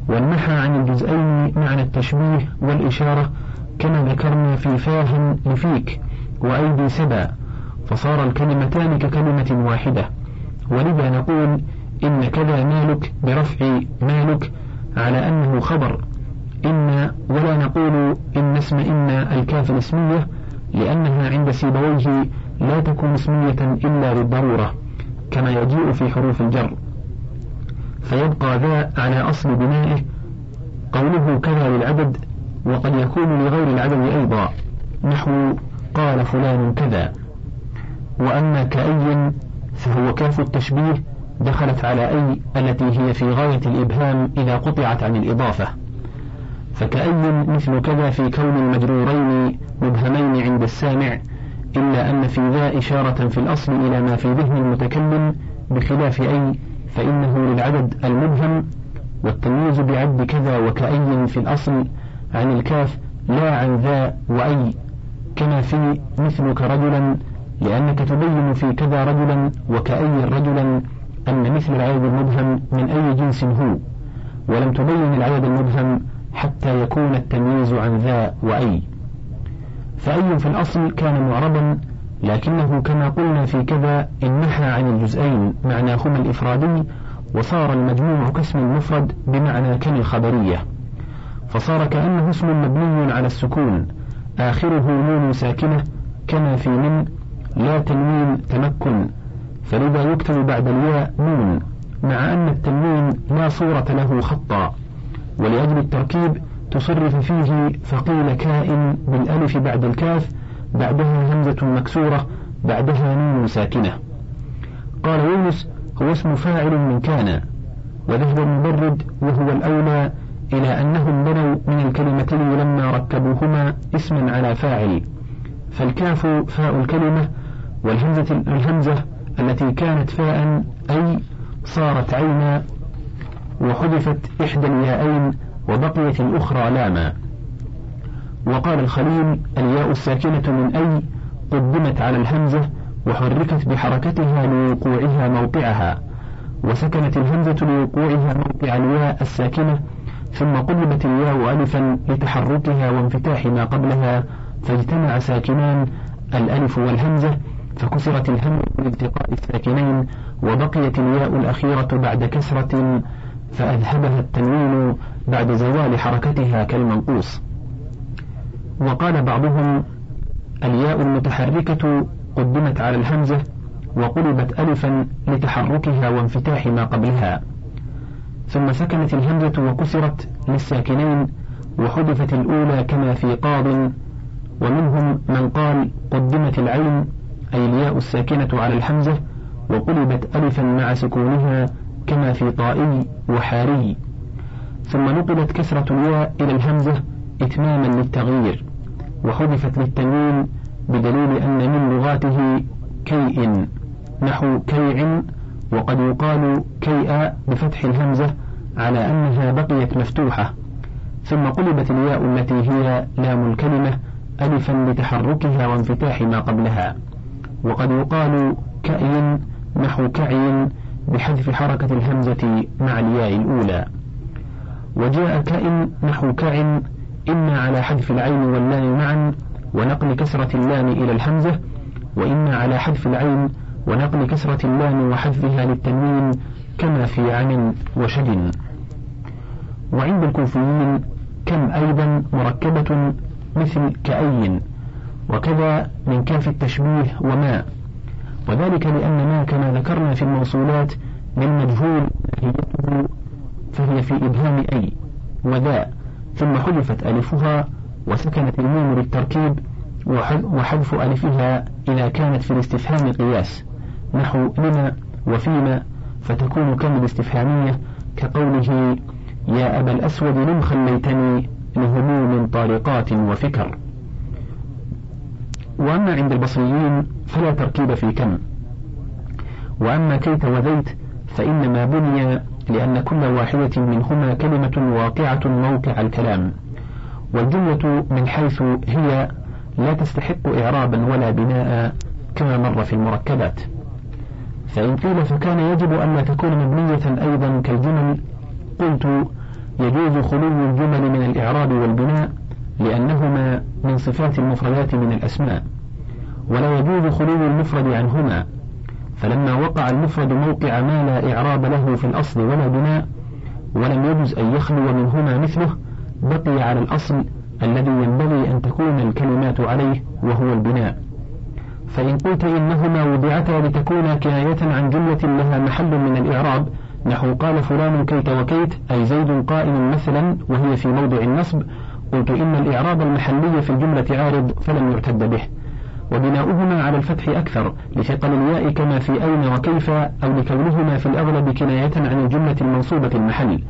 والنحى 0.09 0.53
عن 0.53 0.81
الجزئين 0.81 1.53
معنى 1.57 1.83
التشبيه 1.83 2.49
والإشارة 2.61 3.31
كما 3.79 4.05
ذكرنا 4.05 4.57
في 4.57 4.79
فاه 4.79 5.37
لفيك 5.47 6.01
وأيدي 6.41 6.89
سبا 6.89 7.31
فصار 7.87 8.25
الكلمتان 8.25 8.99
ككلمة 8.99 9.67
واحدة. 9.67 10.11
ولذا 10.71 11.11
نقول 11.11 11.61
إن 12.05 12.25
كذا 12.25 12.65
مالك 12.65 13.13
برفع 13.23 13.81
مالك 14.03 14.53
على 14.97 15.29
أنه 15.29 15.61
خبر. 15.61 16.01
إن 16.65 17.11
ولا 17.29 17.57
نقول 17.57 18.17
إن 18.37 18.57
اسم 18.57 18.79
إن 18.79 19.11
الكاف 19.11 19.71
الاسمية 19.71 20.29
لأنها 20.75 21.31
عند 21.31 21.51
سيبويه 21.51 22.27
لا 22.61 22.81
تكون 22.81 23.15
اسمية 23.15 23.77
إلا 23.85 24.15
للضرورة 24.15 24.75
كما 25.31 25.51
يجيء 25.51 25.93
في 25.93 26.09
حروف 26.09 26.41
الجر. 26.41 26.73
فيبقى 28.03 28.59
ذا 28.59 28.93
على 28.97 29.21
أصل 29.21 29.55
بنائه 29.55 30.03
قوله 30.93 31.39
كذا 31.43 31.69
للعدد 31.69 32.17
وقد 32.67 32.95
يكون 32.95 33.45
لغير 33.45 33.69
العدد 33.71 34.01
أيضا 34.01 34.49
نحو 35.05 35.55
قال 35.95 36.25
فلان 36.25 36.75
كذا. 36.75 37.13
وأما 38.19 38.65
كأي 38.65 39.33
فهو 39.75 40.15
كاف 40.15 40.41
التشبيه 40.41 41.03
دخلت 41.41 41.85
على 41.85 42.09
أي 42.09 42.41
التي 42.57 42.85
هي 42.85 43.15
في 43.15 43.31
غاية 43.31 43.61
الإبهام 43.67 44.31
إذا 44.39 44.57
قطعت 44.57 45.03
عن 45.03 45.17
الإضافة. 45.17 45.69
فكأي 46.77 47.45
مثل 47.49 47.81
كذا 47.81 48.11
في 48.11 48.31
كون 48.31 48.57
المجرورين 48.57 49.59
مبهمين 49.83 50.43
عند 50.43 50.63
السامع 50.63 51.19
إلا 51.77 52.11
أن 52.11 52.29
في 52.29 52.49
ذا 52.51 52.79
إشارة 52.79 53.29
في 53.29 53.39
الأصل 53.39 53.73
إلى 53.73 54.03
ما 54.03 54.17
في 54.17 54.33
ذهن 54.33 54.57
المتكلم 54.57 55.35
بخلاف 55.71 56.21
أي 56.23 56.53
فإنه 56.89 57.39
للعدد 57.39 57.95
المبهم 58.05 58.65
والتمييز 59.25 59.81
بعد 59.81 60.23
كذا 60.23 60.59
وكأي 60.59 61.27
في 61.27 61.37
الأصل 61.37 61.85
عن 62.35 62.53
الكاف 62.53 62.99
لا 63.29 63.59
عن 63.59 63.77
ذا 63.77 64.15
وأي 64.29 64.75
كما 65.37 65.61
في 65.61 66.01
مثلك 66.19 66.63
رجلا 66.63 67.17
لأنك 67.61 67.99
تبين 67.99 68.53
في 68.53 68.73
كذا 68.73 69.05
رجلا 69.05 69.51
وكأي 69.71 70.25
رجلا 70.25 70.83
أن 71.29 71.53
مثل 71.53 71.77
العدد 71.77 72.05
المبهم 72.05 72.61
من 72.73 72.91
أي 72.91 73.15
جنس 73.15 73.45
هو 73.45 73.77
ولم 74.49 74.73
تبين 74.73 75.15
العدد 75.15 75.45
المبهم 75.45 76.01
حتى 76.37 76.83
يكون 76.83 77.15
التمييز 77.15 77.73
عن 77.73 77.99
ذا 77.99 78.35
وأي. 78.43 78.83
فأي 79.99 80.39
في 80.39 80.47
الأصل 80.47 80.91
كان 80.91 81.29
معربا 81.29 81.79
لكنه 82.23 82.81
كما 82.83 83.09
قلنا 83.09 83.45
في 83.47 83.63
كذا 83.63 84.09
انحى 84.23 84.65
عن 84.65 84.87
الجزئين 84.87 85.55
معناهما 85.65 86.17
الإفرادي 86.17 86.85
وصار 87.35 87.73
المجموع 87.73 88.29
كاسم 88.29 88.59
المفرد 88.59 89.13
بمعنى 89.27 89.79
كالخبرية 89.79 90.65
فصار 91.49 91.87
كأنه 91.87 92.31
اسم 92.31 92.63
مبني 92.63 93.13
على 93.13 93.27
السكون 93.27 93.89
آخره 94.39 94.91
نون 94.91 95.33
ساكنة 95.33 95.85
كما 96.29 96.57
في 96.57 96.69
من 96.69 97.05
لا 97.57 97.79
تنوين 97.79 98.43
تمكن 98.49 99.07
فلذا 99.65 100.03
يكتب 100.03 100.47
بعد 100.47 100.69
الياء 100.69 101.13
نون 101.19 101.59
مع 102.03 102.33
أن 102.33 102.49
التنوين 102.49 103.11
لا 103.31 103.49
صورة 103.49 103.85
له 103.89 104.21
خطا. 104.21 104.75
ولأجل 105.39 105.79
التركيب 105.79 106.43
تصرف 106.71 107.17
فيه 107.17 107.73
فقيل 107.85 108.33
كائن 108.35 108.97
بالألف 109.09 109.57
بعد 109.57 109.85
الكاف 109.85 110.29
بعدها 110.75 111.35
همزة 111.35 111.67
مكسورة 111.67 112.27
بعدها 112.65 113.15
نون 113.15 113.47
ساكنة. 113.47 113.93
قال 115.03 115.21
يونس 115.21 115.69
هو 116.03 116.13
اسم 116.13 116.35
فاعل 116.35 116.79
من 116.79 117.01
كان 117.01 117.41
وذهب 118.09 118.39
المبرد 118.39 119.03
وهو 119.21 119.51
الأولى 119.51 120.13
إلى 120.53 120.81
أنهم 120.81 121.25
بنوا 121.25 121.57
من 121.67 121.87
الكلمتين 121.87 122.53
لما 122.53 122.91
ركبوهما 122.91 123.75
اسما 123.95 124.33
على 124.33 124.55
فاعل. 124.55 125.03
فالكاف 125.71 126.27
فاء 126.27 126.81
الكلمة 126.81 127.29
والهمزة 127.85 128.43
الهمزة 128.47 129.05
التي 129.39 129.73
كانت 129.73 130.11
فاء 130.11 130.65
أي 130.91 131.19
صارت 131.65 132.15
عينا 132.15 132.63
وحذفت 133.61 134.19
إحدى 134.43 134.67
الياءين 134.67 135.31
وبقيت 135.69 136.21
الأخرى 136.21 136.71
لاما. 136.71 137.13
وقال 138.47 138.81
الخليل 138.81 139.41
الياء 139.59 139.91
الساكنة 139.91 140.51
من 140.53 140.77
أي؟ 140.77 141.03
قدمت 141.51 142.01
على 142.01 142.17
الهمزة 142.17 142.71
وحركت 143.07 143.69
بحركتها 143.69 144.47
لوقوعها 144.47 145.29
موقعها. 145.29 146.01
وسكنت 146.65 147.17
الهمزة 147.17 147.57
لوقوعها 147.67 148.35
موقع 148.35 148.77
الياء 148.77 149.17
الساكنة 149.21 149.79
ثم 150.33 150.57
قلبت 150.57 151.05
الياء 151.05 151.53
ألفا 151.53 151.99
لتحركها 152.09 152.91
وانفتاح 152.91 153.47
ما 153.47 153.65
قبلها 153.65 154.25
فاجتمع 154.63 155.19
ساكنان 155.19 155.87
الألف 156.35 156.79
والهمزة 156.79 157.37
فكسرت 157.77 158.29
الهمزة 158.29 158.65
لالتقاء 158.79 159.33
الساكنين 159.33 160.07
وبقيت 160.43 160.99
الياء 160.99 161.37
الأخيرة 161.37 161.89
بعد 161.93 162.25
كسرة 162.25 163.03
فأذهبها 163.59 164.21
التنوين 164.21 164.97
بعد 165.29 165.53
زوال 165.53 165.99
حركتها 165.99 166.65
كالمنقوص. 166.65 167.43
وقال 168.81 169.23
بعضهم 169.23 169.85
الياء 170.65 171.03
المتحركة 171.03 172.07
قدمت 172.37 172.81
على 172.81 172.97
الهمزة 172.97 173.39
وقلبت 173.97 174.61
ألفا 174.61 175.07
لتحركها 175.29 176.09
وانفتاح 176.09 176.67
ما 176.67 176.85
قبلها. 176.85 177.41
ثم 178.49 178.73
سكنت 178.73 179.15
الهمزة 179.15 179.71
وكسرت 179.71 180.29
للساكنين 180.49 181.27
وحذفت 181.79 182.33
الأولى 182.33 182.85
كما 182.85 183.15
في 183.15 183.35
قاض 183.35 183.67
ومنهم 184.61 185.21
من 185.29 185.49
قال 185.51 185.91
قدمت 186.11 186.59
العين 186.59 187.05
أي 187.55 187.67
الياء 187.67 187.97
الساكنة 187.97 188.49
على 188.53 188.75
الحمزة 188.75 189.21
وقلبت 189.71 190.37
ألفا 190.37 190.63
مع 190.63 190.95
سكونها 190.95 191.67
كما 192.07 192.33
في 192.33 192.51
طائي 192.51 193.07
وحاري. 193.29 193.97
ثم 194.85 195.05
نقلت 195.05 195.53
كسرة 195.53 195.93
الياء 195.93 196.33
إلى 196.41 196.53
الهمزة 196.53 197.03
إتماما 197.43 197.87
للتغيير 197.87 198.65
وحذفت 199.25 199.79
للتنوين 199.79 200.47
بدليل 200.89 201.37
أن 201.37 201.71
من 201.73 201.91
لغاته 201.91 202.63
كيء 203.05 203.67
نحو 204.23 204.61
كيع 204.61 205.23
وقد 205.73 206.01
يقال 206.01 206.63
كيء 206.81 207.33
بفتح 207.49 207.85
الهمزة 207.85 208.35
على 208.77 209.11
أنها 209.11 209.53
بقيت 209.53 209.97
مفتوحة. 209.97 210.55
ثم 211.25 211.47
قلبت 211.47 211.91
الياء 211.91 212.25
التي 212.25 212.55
هي 212.55 213.07
لام 213.17 213.51
الكلمة 213.51 213.99
ألفا 214.43 214.73
لتحركها 214.91 215.67
وانفتاح 215.67 216.23
ما 216.23 216.41
قبلها. 216.41 216.97
وقد 217.65 217.91
يقال 217.91 218.57
كأي 218.83 219.39
نحو 219.77 220.09
كعي 220.09 220.69
بحذف 221.09 221.51
حركة 221.51 221.93
الهمزة 221.93 222.65
مع 222.81 223.01
الياء 223.01 223.37
الأولى. 223.37 223.87
وجاء 224.97 225.41
كائن 225.43 225.91
نحو 226.03 226.33
كع 226.33 226.81
إما 227.29 227.61
على 227.61 227.83
حذف 227.83 228.11
العين 228.11 228.43
واللام 228.43 228.99
معا 228.99 229.33
ونقل 229.75 230.15
كسرة 230.15 230.57
اللام 230.57 230.89
إلى 230.89 231.13
الحمزة 231.13 231.61
وإما 232.17 232.57
على 232.57 232.79
حذف 232.79 233.07
العين 233.07 233.49
ونقل 233.87 234.27
كسرة 234.27 234.67
اللام 234.67 235.11
وحذفها 235.11 235.65
للتنوين 235.65 236.31
كما 236.79 237.07
في 237.07 237.33
عن 237.33 237.75
وشد. 237.97 238.51
وعند 239.93 240.25
الكوفيين 240.25 241.01
كم 241.47 241.71
أيضا 241.71 242.23
مركبة 242.33 243.13
مثل 243.57 243.93
كأي 244.05 244.61
وكذا 245.29 245.91
من 246.07 246.25
كاف 246.25 246.49
التشبيه 246.49 247.19
وما 247.21 247.65
وذلك 248.49 248.87
لأن 248.87 249.27
ما 249.27 249.45
كما 249.45 249.73
ذكرنا 249.73 250.15
في 250.15 250.23
الموصولات 250.23 250.93
من 251.37 251.59
مجهول 251.59 252.09
فهي 253.73 254.03
في 254.03 254.15
إبهام 254.15 254.65
أي 254.73 254.93
وذا. 255.45 255.91
ثم 256.35 256.55
حذفت 256.57 257.07
ألفها 257.07 257.69
وسكنت 258.07 258.59
الميم 258.59 258.95
للتركيب 258.95 259.59
وحذف 260.07 260.95
ألفها 260.95 261.65
إذا 261.89 262.09
كانت 262.09 262.43
في 262.43 262.51
الاستفهام 262.51 263.13
قياس. 263.13 263.65
نحو 264.15 264.53
لما 264.59 264.93
وفيما 265.27 265.83
فتكون 266.23 266.77
كم 266.77 266.97
الاستفهامية 266.97 267.81
كقوله 268.17 268.97
يا 269.49 269.81
أبا 269.81 269.93
الأسود 269.93 270.37
لم 270.37 270.61
خليتني 270.61 271.51
لهموم 271.77 272.47
طارقات 272.47 273.13
وفكر. 273.13 273.79
وأما 275.79 276.15
عند 276.15 276.33
البصريين 276.33 277.07
فلا 277.27 277.51
تركيب 277.51 277.95
في 277.95 278.13
كم. 278.13 278.39
وأما 279.81 280.17
كيت 280.17 280.45
وذيت 280.45 280.89
فإنما 281.27 281.85
بني 281.85 282.41
لأن 282.69 283.01
كل 283.01 283.25
واحدة 283.25 283.83
منهما 283.83 284.35
كلمة 284.35 284.95
واقعة 284.97 285.41
موقع 285.45 286.01
الكلام. 286.01 286.53
والجملة 287.35 288.05
من 288.11 288.27
حيث 288.27 288.63
هي 288.89 289.29
لا 289.79 289.93
تستحق 289.93 290.49
إعرابا 290.63 291.07
ولا 291.07 291.31
بناء 291.31 291.95
كما 292.35 292.59
مر 292.59 292.85
في 292.85 292.93
المركبات. 292.93 293.61
فإن 294.67 294.97
قيل 294.97 295.25
فكان 295.25 295.61
يجب 295.61 295.93
أن 295.93 296.25
تكون 296.25 296.59
مبنية 296.59 297.23
أيضا 297.23 297.61
كالجمل 297.61 298.19
قلت 298.81 299.07
يجوز 299.81 300.25
خلو 300.25 300.71
الجمل 300.71 301.11
من 301.11 301.23
الإعراب 301.23 301.73
والبناء 301.73 302.31
لأنهما 302.81 303.63
من 303.85 303.99
صفات 303.99 304.39
المفردات 304.39 304.95
من 304.95 305.13
الأسماء 305.13 305.63
ولا 306.49 306.79
يجوز 306.79 307.13
خلو 307.13 307.47
المفرد 307.47 307.87
عنهما 307.87 308.47
فلما 309.17 309.55
وقع 309.55 309.91
المفرد 309.91 310.33
موقع 310.33 310.81
ما 310.81 311.05
لا 311.07 311.37
إعراب 311.37 311.65
له 311.65 311.95
في 311.95 312.07
الأصل 312.07 312.41
ولا 312.41 312.69
بناء 312.69 313.07
ولم 313.75 314.05
يجز 314.05 314.39
أن 314.39 314.55
يخلو 314.55 314.93
منهما 314.93 315.39
مثله 315.39 315.77
بقي 316.23 316.63
على 316.63 316.81
الأصل 316.81 317.25
الذي 317.63 317.91
ينبغي 317.91 318.51
أن 318.51 318.63
تكون 318.63 319.01
الكلمات 319.01 319.61
عليه 319.61 320.03
وهو 320.23 320.53
البناء. 320.53 320.99
فإن 321.89 322.19
قلت 322.19 322.45
إنهما 322.45 323.05
وضعتا 323.05 323.61
لتكون 323.61 324.15
كناية 324.15 324.57
عن 324.63 324.91
جملة 324.91 325.19
لها 325.23 325.59
محل 325.59 325.99
من 325.99 326.17
الإعراب 326.17 326.69
نحو 327.07 327.35
قال 327.35 327.63
فلان 327.63 328.05
كيت 328.05 328.29
وكيت 328.29 328.75
أي 328.91 329.05
زيد 329.05 329.45
قائم 329.47 329.91
مثلا 329.91 330.37
وهي 330.49 330.77
في 330.77 330.89
موضع 330.89 331.19
النصب 331.19 331.63
قلت 332.13 332.31
إن 332.31 332.55
الإعراب 332.55 333.03
المحلي 333.03 333.63
في 333.63 333.71
الجملة 333.71 334.05
عارض 334.11 334.53
فلم 334.61 334.93
يعتد 334.93 335.31
به. 335.31 335.43
وبناؤهما 336.13 336.83
على 336.83 336.97
الفتح 336.97 337.29
أكثر 337.29 337.73
لثقل 337.97 338.29
الياء 338.33 338.71
كما 338.71 338.99
في 338.99 339.13
أين 339.13 339.53
وكيف 339.53 339.91
أو 339.91 340.33
لكونهما 340.39 340.97
في 340.97 341.07
الأغلب 341.07 341.59
كناية 341.59 341.93
عن 341.97 342.25
الجملة 342.25 342.57
المنصوبة 342.61 343.11
المحل. 343.15 343.63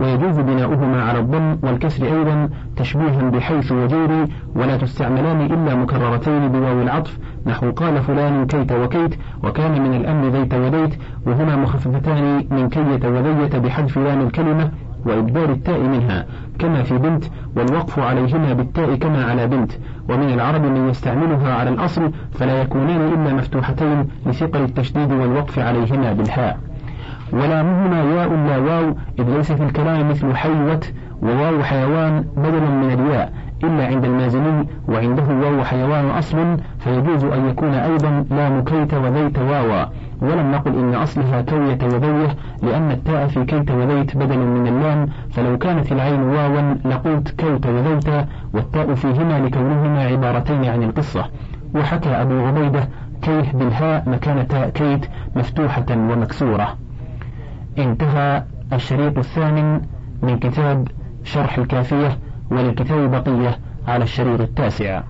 ويجوز 0.00 0.38
بناؤهما 0.40 1.02
على 1.02 1.18
الضم 1.18 1.58
والكسر 1.62 2.06
أيضا 2.06 2.48
تشبيها 2.76 3.30
بحيث 3.30 3.72
وجير 3.72 4.26
ولا 4.56 4.76
تستعملان 4.76 5.40
إلا 5.40 5.74
مكررتين 5.74 6.48
بواو 6.48 6.82
العطف 6.82 7.18
نحو 7.46 7.70
قال 7.70 8.02
فلان 8.02 8.46
كيت 8.46 8.72
وكيت 8.72 9.14
وكان 9.42 9.82
من 9.82 9.94
الأمر 9.94 10.28
ذيت 10.28 10.54
وذيت 10.54 10.94
وهما 11.26 11.56
مخففتان 11.56 12.44
من 12.50 12.68
كيت 12.68 13.04
وذيت 13.04 13.56
بحذف 13.56 13.98
لام 13.98 14.20
الكلمة 14.20 14.70
وإبدال 15.06 15.50
التاء 15.50 15.80
منها 15.80 16.26
كما 16.58 16.82
في 16.82 16.98
بنت 16.98 17.24
والوقف 17.56 17.98
عليهما 17.98 18.52
بالتاء 18.52 18.94
كما 18.94 19.24
على 19.24 19.46
بنت. 19.46 19.72
ومن 20.08 20.34
العرب 20.34 20.64
من 20.64 20.88
يستعملها 20.88 21.54
على 21.54 21.70
الأصل 21.70 22.10
فلا 22.32 22.62
يكونان 22.62 23.00
إلا 23.00 23.34
مفتوحتين 23.34 24.08
لثقل 24.26 24.62
التشديد 24.62 25.12
والوقف 25.12 25.58
عليهما 25.58 26.12
بالهاء. 26.12 26.58
ولامهما 27.32 28.02
ياء 28.02 28.28
لا 28.28 28.58
واو 28.58 28.94
إذ 29.18 29.36
ليس 29.36 29.52
في 29.52 29.62
الكلام 29.62 30.10
مثل 30.10 30.36
حيوة 30.36 30.80
وواو 31.22 31.62
حيوان 31.62 32.24
بدلا 32.36 32.70
من 32.70 32.90
الياء. 32.90 33.32
إلا 33.66 33.86
عند 33.86 34.04
المازني 34.04 34.66
وعنده 34.88 35.22
واو 35.22 35.64
حيوان 35.64 36.10
أصل 36.10 36.56
فيجوز 36.78 37.24
أن 37.24 37.48
يكون 37.48 37.74
أيضا 37.74 38.24
لام 38.30 38.64
كيت 38.64 38.94
وذيت 38.94 39.38
واوا. 39.38 39.84
ولم 40.22 40.52
نقل 40.52 40.78
إن 40.78 40.94
أصلها 40.94 41.42
كوية 41.42 41.78
وذيه 41.82 42.36
لأن 42.62 42.90
التاء 42.90 43.26
في 43.26 43.44
كيت 43.44 43.70
وذيت 43.70 44.16
بدل 44.16 44.38
من 44.38 44.66
اللام. 44.66 45.08
فلو 45.30 45.58
كانت 45.58 45.92
العين 45.92 46.22
واوا 46.22 46.74
لقلت 46.84 47.28
كيت 47.28 47.66
وذيت 47.66 48.26
والتاء 48.54 48.94
فيهما 48.94 49.46
لكونهما 49.46 50.04
عبارتين 50.04 50.64
عن 50.64 50.82
القصة. 50.82 51.24
وحكى 51.74 52.08
أبو 52.08 52.46
عبيدة 52.46 52.88
كيه 53.22 53.52
بالهاء 53.54 54.08
مكان 54.08 54.48
تاء 54.48 54.68
كيت 54.68 55.06
مفتوحة 55.36 55.86
ومكسورة. 55.90 56.76
انتهى 57.78 58.42
الشريط 58.72 59.18
الثامن 59.18 59.80
من 60.22 60.38
كتاب 60.38 60.88
شرح 61.24 61.58
الكافية. 61.58 62.18
وللكتاب 62.50 63.10
بقية 63.10 63.58
على 63.86 64.04
الشريط 64.04 64.40
التاسع. 64.40 65.02